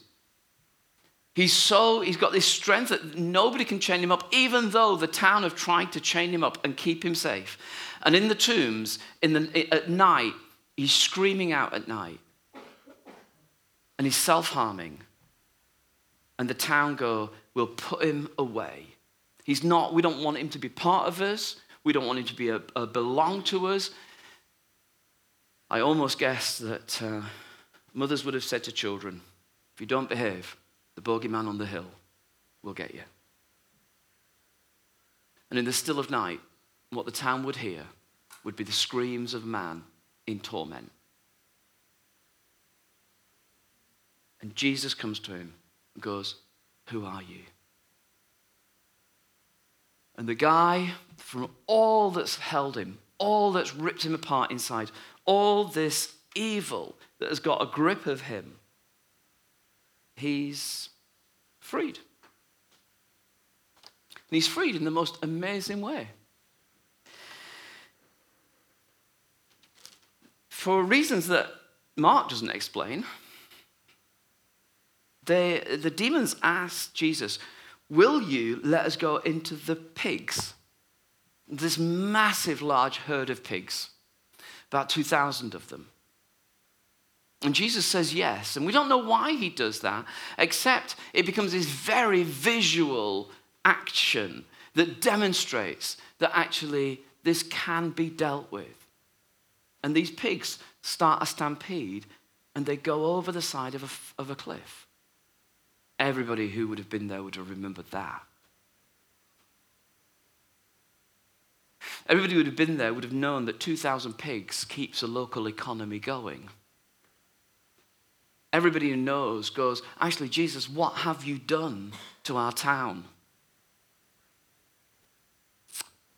He's 1.36 1.52
so, 1.52 2.00
he's 2.00 2.16
got 2.16 2.32
this 2.32 2.44
strength 2.44 2.88
that 2.88 3.16
nobody 3.16 3.64
can 3.64 3.78
chain 3.78 4.00
him 4.00 4.10
up, 4.10 4.26
even 4.34 4.70
though 4.70 4.96
the 4.96 5.06
town 5.06 5.44
have 5.44 5.54
tried 5.54 5.92
to 5.92 6.00
chain 6.00 6.30
him 6.30 6.42
up 6.42 6.58
and 6.64 6.76
keep 6.76 7.04
him 7.04 7.14
safe. 7.14 7.56
And 8.02 8.16
in 8.16 8.26
the 8.26 8.34
tombs, 8.34 8.98
in 9.22 9.34
the, 9.34 9.72
at 9.72 9.88
night, 9.88 10.32
he's 10.76 10.90
screaming 10.90 11.52
out 11.52 11.74
at 11.74 11.86
night. 11.86 12.18
And 13.98 14.04
he's 14.04 14.16
self 14.16 14.48
harming. 14.48 14.98
And 16.36 16.50
the 16.50 16.54
town 16.54 16.96
go, 16.96 17.30
We'll 17.54 17.68
put 17.68 18.02
him 18.02 18.30
away. 18.36 18.86
He's 19.44 19.62
not, 19.62 19.94
we 19.94 20.02
don't 20.02 20.24
want 20.24 20.38
him 20.38 20.48
to 20.48 20.58
be 20.58 20.68
part 20.68 21.06
of 21.06 21.20
us. 21.20 21.54
We 21.84 21.92
don't 21.92 22.08
want 22.08 22.18
him 22.18 22.24
to 22.24 22.34
be 22.34 22.48
a, 22.48 22.60
a 22.74 22.84
belong 22.84 23.44
to 23.44 23.68
us. 23.68 23.90
I 25.70 25.78
almost 25.78 26.18
guess 26.18 26.58
that 26.58 27.00
uh, 27.00 27.22
mothers 27.94 28.24
would 28.24 28.34
have 28.34 28.44
said 28.44 28.64
to 28.64 28.72
children, 28.72 29.22
if 29.74 29.80
you 29.80 29.86
don't 29.86 30.08
behave, 30.08 30.56
the 30.94 31.00
bogeyman 31.00 31.48
on 31.48 31.58
the 31.58 31.66
hill 31.66 31.86
will 32.62 32.74
get 32.74 32.94
you. 32.94 33.02
And 35.50 35.58
in 35.58 35.64
the 35.64 35.72
still 35.72 35.98
of 35.98 36.10
night, 36.10 36.40
what 36.90 37.06
the 37.06 37.12
town 37.12 37.44
would 37.44 37.56
hear 37.56 37.84
would 38.42 38.56
be 38.56 38.64
the 38.64 38.72
screams 38.72 39.34
of 39.34 39.44
a 39.44 39.46
man 39.46 39.84
in 40.26 40.40
torment. 40.40 40.90
And 44.40 44.54
Jesus 44.54 44.94
comes 44.94 45.18
to 45.20 45.32
him 45.32 45.54
and 45.94 46.02
goes, 46.02 46.36
Who 46.90 47.04
are 47.04 47.22
you? 47.22 47.40
And 50.16 50.28
the 50.28 50.34
guy, 50.34 50.90
from 51.16 51.50
all 51.66 52.10
that's 52.10 52.36
held 52.36 52.76
him, 52.76 52.98
all 53.18 53.52
that's 53.52 53.74
ripped 53.74 54.04
him 54.04 54.14
apart 54.14 54.50
inside, 54.50 54.90
all 55.24 55.64
this 55.64 56.14
evil 56.34 56.96
that 57.18 57.28
has 57.28 57.40
got 57.40 57.62
a 57.62 57.66
grip 57.66 58.06
of 58.06 58.22
him, 58.22 58.56
he's 60.16 60.90
freed. 61.60 61.98
And 64.28 64.36
he's 64.36 64.48
freed 64.48 64.74
in 64.74 64.84
the 64.84 64.90
most 64.90 65.22
amazing 65.22 65.80
way. 65.80 66.08
for 70.64 70.82
reasons 70.82 71.26
that 71.26 71.50
Mark 71.94 72.30
doesn't 72.30 72.48
explain, 72.48 73.04
they, 75.26 75.58
the 75.58 75.90
demons 75.90 76.36
asked 76.42 76.94
Jesus, 76.94 77.38
Will 77.90 78.22
you 78.22 78.60
let 78.64 78.86
us 78.86 78.96
go 78.96 79.18
into 79.18 79.56
the 79.56 79.76
pigs? 79.76 80.54
This 81.46 81.76
massive, 81.76 82.62
large 82.62 82.96
herd 82.96 83.28
of 83.28 83.44
pigs, 83.44 83.90
about 84.72 84.88
2,000 84.88 85.54
of 85.54 85.68
them. 85.68 85.88
And 87.44 87.54
Jesus 87.54 87.84
says 87.84 88.14
yes. 88.14 88.56
And 88.56 88.64
we 88.64 88.72
don't 88.72 88.88
know 88.88 88.96
why 88.98 89.32
he 89.32 89.50
does 89.50 89.80
that, 89.80 90.06
except 90.38 90.96
it 91.12 91.26
becomes 91.26 91.52
this 91.52 91.66
very 91.66 92.22
visual 92.22 93.30
action 93.66 94.46
that 94.74 95.02
demonstrates 95.02 95.98
that 96.18 96.32
actually 96.34 97.02
this 97.22 97.42
can 97.42 97.90
be 97.90 98.08
dealt 98.08 98.50
with. 98.50 98.88
And 99.82 99.94
these 99.94 100.10
pigs 100.10 100.58
start 100.80 101.22
a 101.22 101.26
stampede 101.26 102.06
and 102.54 102.64
they 102.64 102.76
go 102.76 103.16
over 103.16 103.30
the 103.30 103.42
side 103.42 103.74
of 103.74 103.82
a, 104.18 104.22
of 104.22 104.30
a 104.30 104.34
cliff. 104.34 104.86
Everybody 105.98 106.48
who 106.48 106.66
would 106.68 106.78
have 106.78 106.88
been 106.88 107.08
there 107.08 107.22
would 107.22 107.36
have 107.36 107.50
remembered 107.50 107.90
that. 107.90 108.22
Everybody 112.06 112.32
who 112.32 112.38
would 112.38 112.46
have 112.46 112.56
been 112.56 112.78
there 112.78 112.94
would 112.94 113.04
have 113.04 113.12
known 113.12 113.44
that 113.44 113.60
2,000 113.60 114.14
pigs 114.14 114.64
keeps 114.64 115.02
a 115.02 115.06
local 115.06 115.46
economy 115.46 115.98
going. 115.98 116.48
Everybody 118.54 118.90
who 118.90 118.96
knows 118.96 119.50
goes, 119.50 119.82
Actually, 120.00 120.28
Jesus, 120.28 120.70
what 120.70 120.92
have 120.92 121.24
you 121.24 121.38
done 121.38 121.90
to 122.22 122.36
our 122.36 122.52
town? 122.52 123.02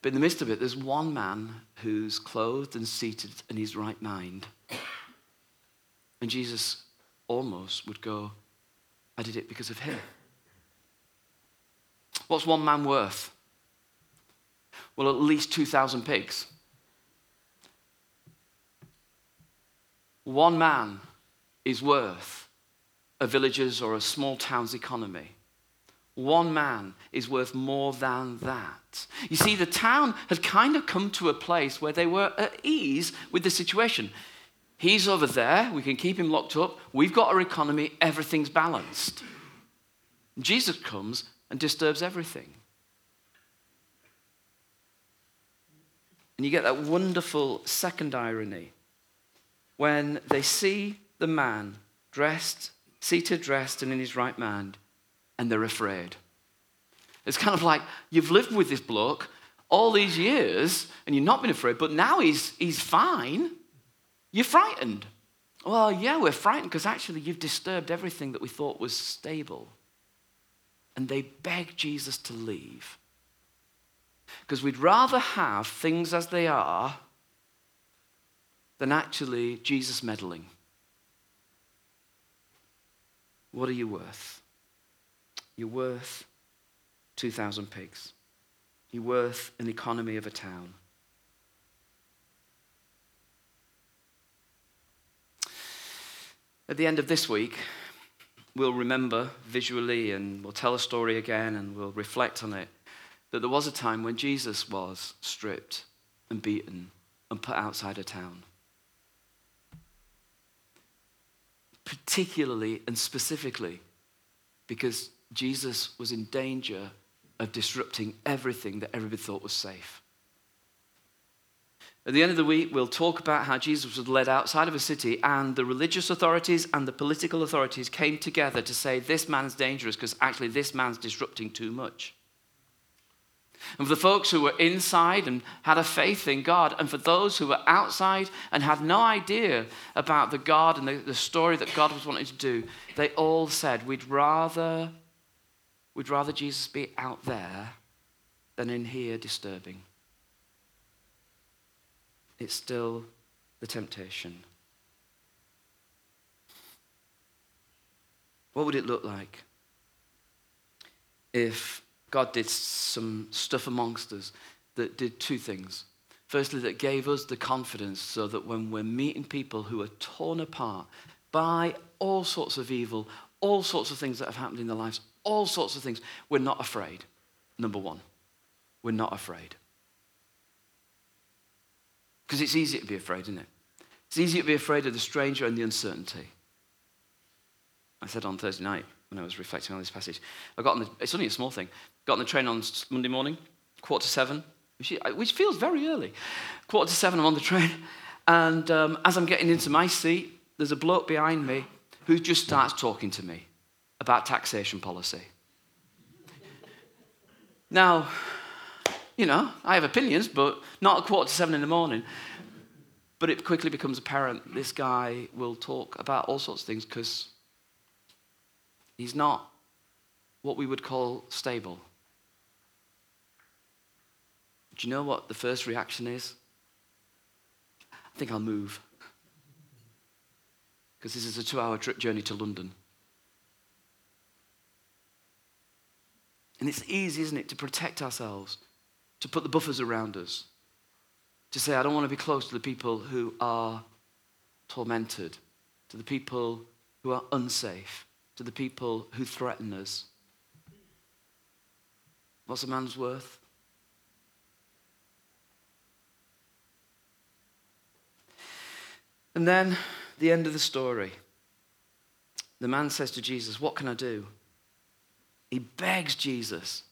But 0.02 0.08
in 0.08 0.14
the 0.14 0.20
midst 0.20 0.42
of 0.42 0.50
it, 0.50 0.60
there's 0.60 0.76
one 0.76 1.14
man 1.14 1.48
who's 1.76 2.18
clothed 2.18 2.76
and 2.76 2.86
seated 2.86 3.30
in 3.48 3.56
his 3.56 3.74
right 3.74 4.00
mind. 4.02 4.46
And 6.20 6.28
Jesus 6.28 6.82
almost 7.26 7.88
would 7.88 8.02
go, 8.02 8.32
I 9.16 9.22
did 9.22 9.36
it 9.36 9.48
because 9.48 9.70
of 9.70 9.78
him. 9.78 9.98
What's 12.28 12.46
one 12.46 12.62
man 12.62 12.84
worth? 12.84 13.34
Well, 14.94 15.08
at 15.08 15.16
least 15.16 15.54
2,000 15.54 16.04
pigs. 16.04 16.46
One 20.24 20.58
man 20.58 21.00
is 21.66 21.82
worth 21.82 22.48
a 23.20 23.26
village's 23.26 23.82
or 23.82 23.96
a 23.96 24.00
small 24.00 24.36
town's 24.36 24.72
economy. 24.72 25.32
One 26.14 26.54
man 26.54 26.94
is 27.12 27.28
worth 27.28 27.56
more 27.56 27.92
than 27.92 28.38
that. 28.38 29.06
You 29.28 29.36
see, 29.36 29.56
the 29.56 29.66
town 29.66 30.14
had 30.28 30.44
kind 30.44 30.76
of 30.76 30.86
come 30.86 31.10
to 31.10 31.28
a 31.28 31.34
place 31.34 31.82
where 31.82 31.92
they 31.92 32.06
were 32.06 32.32
at 32.38 32.54
ease 32.62 33.12
with 33.32 33.42
the 33.42 33.50
situation. 33.50 34.10
He's 34.78 35.08
over 35.08 35.26
there, 35.26 35.70
we 35.74 35.82
can 35.82 35.96
keep 35.96 36.18
him 36.18 36.30
locked 36.30 36.56
up, 36.56 36.78
we've 36.92 37.12
got 37.12 37.28
our 37.28 37.40
economy, 37.40 37.92
everything's 38.00 38.48
balanced. 38.48 39.24
Jesus 40.38 40.78
comes 40.78 41.24
and 41.50 41.58
disturbs 41.58 42.00
everything. 42.00 42.54
And 46.38 46.44
you 46.44 46.50
get 46.52 46.62
that 46.62 46.82
wonderful 46.82 47.62
second 47.64 48.14
irony 48.14 48.72
when 49.78 50.20
they 50.28 50.42
see 50.42 51.00
the 51.18 51.26
man 51.26 51.76
dressed, 52.10 52.70
seated, 53.00 53.42
dressed, 53.42 53.82
and 53.82 53.92
in 53.92 53.98
his 53.98 54.16
right 54.16 54.38
mind, 54.38 54.78
and 55.38 55.50
they're 55.50 55.62
afraid. 55.64 56.16
It's 57.24 57.36
kind 57.36 57.54
of 57.54 57.62
like 57.62 57.82
you've 58.10 58.30
lived 58.30 58.54
with 58.54 58.70
this 58.70 58.80
bloke 58.80 59.28
all 59.68 59.90
these 59.90 60.16
years 60.16 60.86
and 61.06 61.14
you've 61.14 61.24
not 61.24 61.42
been 61.42 61.50
afraid, 61.50 61.78
but 61.78 61.92
now 61.92 62.20
he's, 62.20 62.50
he's 62.56 62.80
fine. 62.80 63.50
You're 64.30 64.44
frightened. 64.44 65.06
Well, 65.64 65.90
yeah, 65.90 66.18
we're 66.20 66.30
frightened 66.32 66.70
because 66.70 66.86
actually 66.86 67.20
you've 67.20 67.40
disturbed 67.40 67.90
everything 67.90 68.32
that 68.32 68.40
we 68.40 68.48
thought 68.48 68.80
was 68.80 68.96
stable. 68.96 69.72
And 70.94 71.08
they 71.08 71.22
beg 71.22 71.76
Jesus 71.76 72.16
to 72.18 72.32
leave. 72.32 72.98
Because 74.40 74.62
we'd 74.62 74.78
rather 74.78 75.18
have 75.18 75.66
things 75.66 76.14
as 76.14 76.28
they 76.28 76.46
are 76.46 76.98
than 78.78 78.92
actually 78.92 79.56
Jesus 79.56 80.02
meddling. 80.02 80.46
What 83.52 83.68
are 83.68 83.72
you 83.72 83.88
worth? 83.88 84.42
You're 85.56 85.68
worth 85.68 86.24
2,000 87.16 87.70
pigs. 87.70 88.12
You're 88.90 89.02
worth 89.02 89.52
an 89.58 89.68
economy 89.68 90.16
of 90.16 90.26
a 90.26 90.30
town. 90.30 90.74
At 96.68 96.76
the 96.76 96.86
end 96.86 96.98
of 96.98 97.06
this 97.06 97.28
week, 97.28 97.56
we'll 98.56 98.72
remember 98.72 99.30
visually 99.46 100.10
and 100.10 100.42
we'll 100.42 100.52
tell 100.52 100.74
a 100.74 100.78
story 100.78 101.16
again 101.16 101.54
and 101.54 101.76
we'll 101.76 101.92
reflect 101.92 102.42
on 102.42 102.52
it 102.52 102.68
that 103.30 103.40
there 103.40 103.48
was 103.48 103.66
a 103.66 103.72
time 103.72 104.02
when 104.02 104.16
Jesus 104.16 104.68
was 104.68 105.14
stripped 105.20 105.84
and 106.30 106.42
beaten 106.42 106.90
and 107.30 107.40
put 107.40 107.56
outside 107.56 107.98
a 107.98 108.04
town. 108.04 108.42
Particularly 111.86 112.82
and 112.86 112.98
specifically 112.98 113.80
because 114.66 115.10
Jesus 115.32 115.98
was 115.98 116.12
in 116.12 116.24
danger 116.24 116.90
of 117.38 117.52
disrupting 117.52 118.14
everything 118.26 118.80
that 118.80 118.90
everybody 118.92 119.22
thought 119.22 119.42
was 119.42 119.52
safe. 119.52 120.02
At 122.04 122.12
the 122.12 122.22
end 122.22 122.32
of 122.32 122.36
the 122.36 122.44
week, 122.44 122.74
we'll 122.74 122.88
talk 122.88 123.20
about 123.20 123.46
how 123.46 123.56
Jesus 123.56 123.96
was 123.96 124.08
led 124.08 124.28
outside 124.28 124.68
of 124.68 124.74
a 124.74 124.80
city, 124.80 125.20
and 125.22 125.54
the 125.54 125.64
religious 125.64 126.10
authorities 126.10 126.66
and 126.74 126.86
the 126.86 126.92
political 126.92 127.42
authorities 127.42 127.88
came 127.88 128.18
together 128.18 128.62
to 128.62 128.74
say, 128.74 128.98
This 128.98 129.28
man's 129.28 129.54
dangerous 129.54 129.94
because 129.94 130.16
actually 130.20 130.48
this 130.48 130.74
man's 130.74 130.98
disrupting 130.98 131.50
too 131.50 131.70
much. 131.70 132.15
And 133.78 133.86
for 133.86 133.94
the 133.94 134.00
folks 134.00 134.30
who 134.30 134.40
were 134.40 134.58
inside 134.58 135.26
and 135.26 135.42
had 135.62 135.78
a 135.78 135.84
faith 135.84 136.28
in 136.28 136.42
God, 136.42 136.74
and 136.78 136.88
for 136.88 136.98
those 136.98 137.38
who 137.38 137.48
were 137.48 137.60
outside 137.66 138.30
and 138.52 138.62
had 138.62 138.80
no 138.80 139.00
idea 139.00 139.66
about 139.94 140.30
the 140.30 140.38
God 140.38 140.78
and 140.78 140.86
the, 140.86 140.96
the 140.96 141.14
story 141.14 141.56
that 141.56 141.74
God 141.74 141.92
was 141.92 142.06
wanting 142.06 142.26
to 142.26 142.34
do, 142.34 142.64
they 142.96 143.08
all 143.10 143.48
said, 143.48 143.86
We'd 143.86 144.04
rather, 144.04 144.90
we'd 145.94 146.08
rather 146.08 146.32
Jesus 146.32 146.68
be 146.68 146.92
out 146.96 147.24
there 147.24 147.70
than 148.56 148.70
in 148.70 148.84
here 148.84 149.18
disturbing 149.18 149.82
it's 152.38 152.54
still 152.54 153.04
the 153.60 153.66
temptation. 153.66 154.44
What 158.52 158.66
would 158.66 158.74
it 158.74 158.86
look 158.86 159.04
like 159.04 159.44
if 161.32 161.82
God 162.10 162.32
did 162.32 162.48
some 162.48 163.28
stuff 163.30 163.66
amongst 163.66 164.12
us 164.12 164.32
that 164.76 164.96
did 164.96 165.18
two 165.20 165.38
things? 165.38 165.84
Firstly, 166.28 166.60
that 166.60 166.78
gave 166.78 167.08
us 167.08 167.24
the 167.24 167.36
confidence 167.36 168.00
so 168.00 168.26
that 168.28 168.46
when 168.46 168.70
we're 168.70 168.82
meeting 168.82 169.24
people 169.24 169.62
who 169.62 169.80
are 169.82 169.88
torn 170.00 170.40
apart 170.40 170.86
by 171.30 171.74
all 171.98 172.24
sorts 172.24 172.58
of 172.58 172.70
evil, 172.70 173.08
all 173.40 173.62
sorts 173.62 173.90
of 173.90 173.98
things 173.98 174.18
that 174.18 174.26
have 174.26 174.36
happened 174.36 174.60
in 174.60 174.66
their 174.66 174.76
lives, 174.76 175.00
all 175.22 175.46
sorts 175.46 175.76
of 175.76 175.82
things, 175.82 176.00
we're 176.28 176.38
not 176.38 176.60
afraid. 176.60 177.04
Number 177.58 177.78
one, 177.78 178.00
we're 178.82 178.92
not 178.92 179.12
afraid. 179.12 179.54
Because 182.26 182.40
it's 182.40 182.56
easy 182.56 182.78
to 182.78 182.86
be 182.86 182.96
afraid, 182.96 183.22
isn't 183.22 183.38
it? 183.38 183.46
It's 184.08 184.18
easy 184.18 184.40
to 184.40 184.46
be 184.46 184.54
afraid 184.54 184.86
of 184.86 184.92
the 184.92 184.98
stranger 184.98 185.46
and 185.46 185.56
the 185.56 185.62
uncertainty. 185.62 186.28
I 188.02 188.06
said 188.06 188.24
on 188.24 188.38
Thursday 188.38 188.64
night 188.64 188.84
when 189.10 189.18
I 189.18 189.22
was 189.22 189.38
reflecting 189.38 189.74
on 189.74 189.80
this 189.80 189.90
passage, 189.90 190.20
I 190.58 190.62
got 190.62 190.74
on 190.76 190.80
the, 190.80 190.90
it's 191.00 191.14
only 191.14 191.26
a 191.26 191.30
small 191.30 191.50
thing, 191.50 191.68
got 192.06 192.14
on 192.14 192.18
the 192.18 192.24
train 192.24 192.46
on 192.46 192.62
Monday 192.90 193.08
morning, 193.08 193.38
quarter 193.80 194.04
to 194.04 194.08
seven, 194.08 194.42
which 194.78 195.32
feels 195.32 195.56
very 195.56 195.86
early. 195.86 196.12
Quarter 196.68 196.90
to 196.90 196.96
seven, 196.96 197.20
I'm 197.20 197.26
on 197.26 197.34
the 197.34 197.40
train, 197.40 197.70
and 198.26 198.70
um, 198.70 198.98
as 199.04 199.16
I'm 199.16 199.26
getting 199.26 199.48
into 199.48 199.70
my 199.70 199.86
seat, 199.86 200.38
there's 200.58 200.72
a 200.72 200.76
bloke 200.76 201.06
behind 201.06 201.46
me 201.46 201.64
who 202.06 202.18
just 202.18 202.44
starts 202.44 202.72
talking 202.72 203.10
to 203.10 203.24
me 203.24 203.46
about 204.00 204.26
taxation 204.26 204.80
policy. 204.80 205.22
Now, 207.70 208.08
you 209.16 209.26
know, 209.26 209.50
I 209.64 209.74
have 209.74 209.84
opinions, 209.84 210.28
but 210.28 210.60
not 210.80 210.98
at 210.98 211.04
quarter 211.06 211.28
to 211.28 211.34
seven 211.34 211.54
in 211.54 211.60
the 211.60 211.66
morning. 211.66 212.02
But 213.18 213.30
it 213.30 213.44
quickly 213.44 213.70
becomes 213.70 213.98
apparent 213.98 214.54
this 214.54 214.72
guy 214.72 215.28
will 215.34 215.56
talk 215.56 215.98
about 215.98 216.26
all 216.26 216.38
sorts 216.38 216.62
of 216.62 216.66
things 216.66 216.84
because 216.84 217.30
he's 218.96 219.14
not 219.14 219.50
what 220.42 220.56
we 220.56 220.66
would 220.66 220.82
call 220.82 221.24
stable. 221.28 221.78
Do 224.76 224.86
you 224.86 224.92
know 224.92 225.02
what 225.02 225.28
the 225.28 225.34
first 225.34 225.66
reaction 225.66 226.06
is? 226.06 226.34
I 227.92 228.18
think 228.18 228.30
I'll 228.30 228.38
move. 228.38 228.80
Because 230.98 231.14
this 231.14 231.24
is 231.24 231.38
a 231.38 231.44
two 231.44 231.60
hour 231.60 231.78
trip 231.78 231.98
journey 231.98 232.22
to 232.22 232.34
London. 232.34 232.72
And 236.60 236.68
it's 236.68 236.82
easy, 236.86 237.22
isn't 237.22 237.36
it, 237.36 237.48
to 237.50 237.56
protect 237.56 238.02
ourselves 238.02 238.58
to 239.20 239.28
put 239.28 239.42
the 239.42 239.48
buffers 239.48 239.80
around 239.80 240.16
us, 240.16 240.44
to 241.50 241.60
say, 241.60 241.74
I 241.74 241.82
don't 241.82 241.94
want 241.94 242.04
to 242.04 242.08
be 242.08 242.16
close 242.16 242.48
to 242.48 242.54
the 242.54 242.60
people 242.60 242.98
who 242.98 243.34
are 243.40 243.84
tormented, 244.68 245.38
to 245.88 245.96
the 245.96 246.04
people 246.04 246.62
who 247.02 247.12
are 247.12 247.22
unsafe, 247.32 248.06
to 248.36 248.42
the 248.42 248.52
people 248.52 249.06
who 249.12 249.24
threaten 249.24 249.72
us. 249.72 250.04
What's 252.46 252.62
a 252.62 252.66
man's 252.66 252.96
worth? 252.96 253.38
And 259.34 259.46
then 259.46 259.76
the 260.18 260.32
end 260.32 260.46
of 260.46 260.52
the 260.52 260.58
story. 260.58 261.12
The 262.60 262.68
man 262.68 262.88
says 262.88 263.10
to 263.12 263.22
Jesus, 263.22 263.60
What 263.60 263.74
can 263.74 263.88
I 263.88 263.94
do? 263.94 264.26
He 265.50 265.58
begs 265.58 266.14
Jesus. 266.14 266.84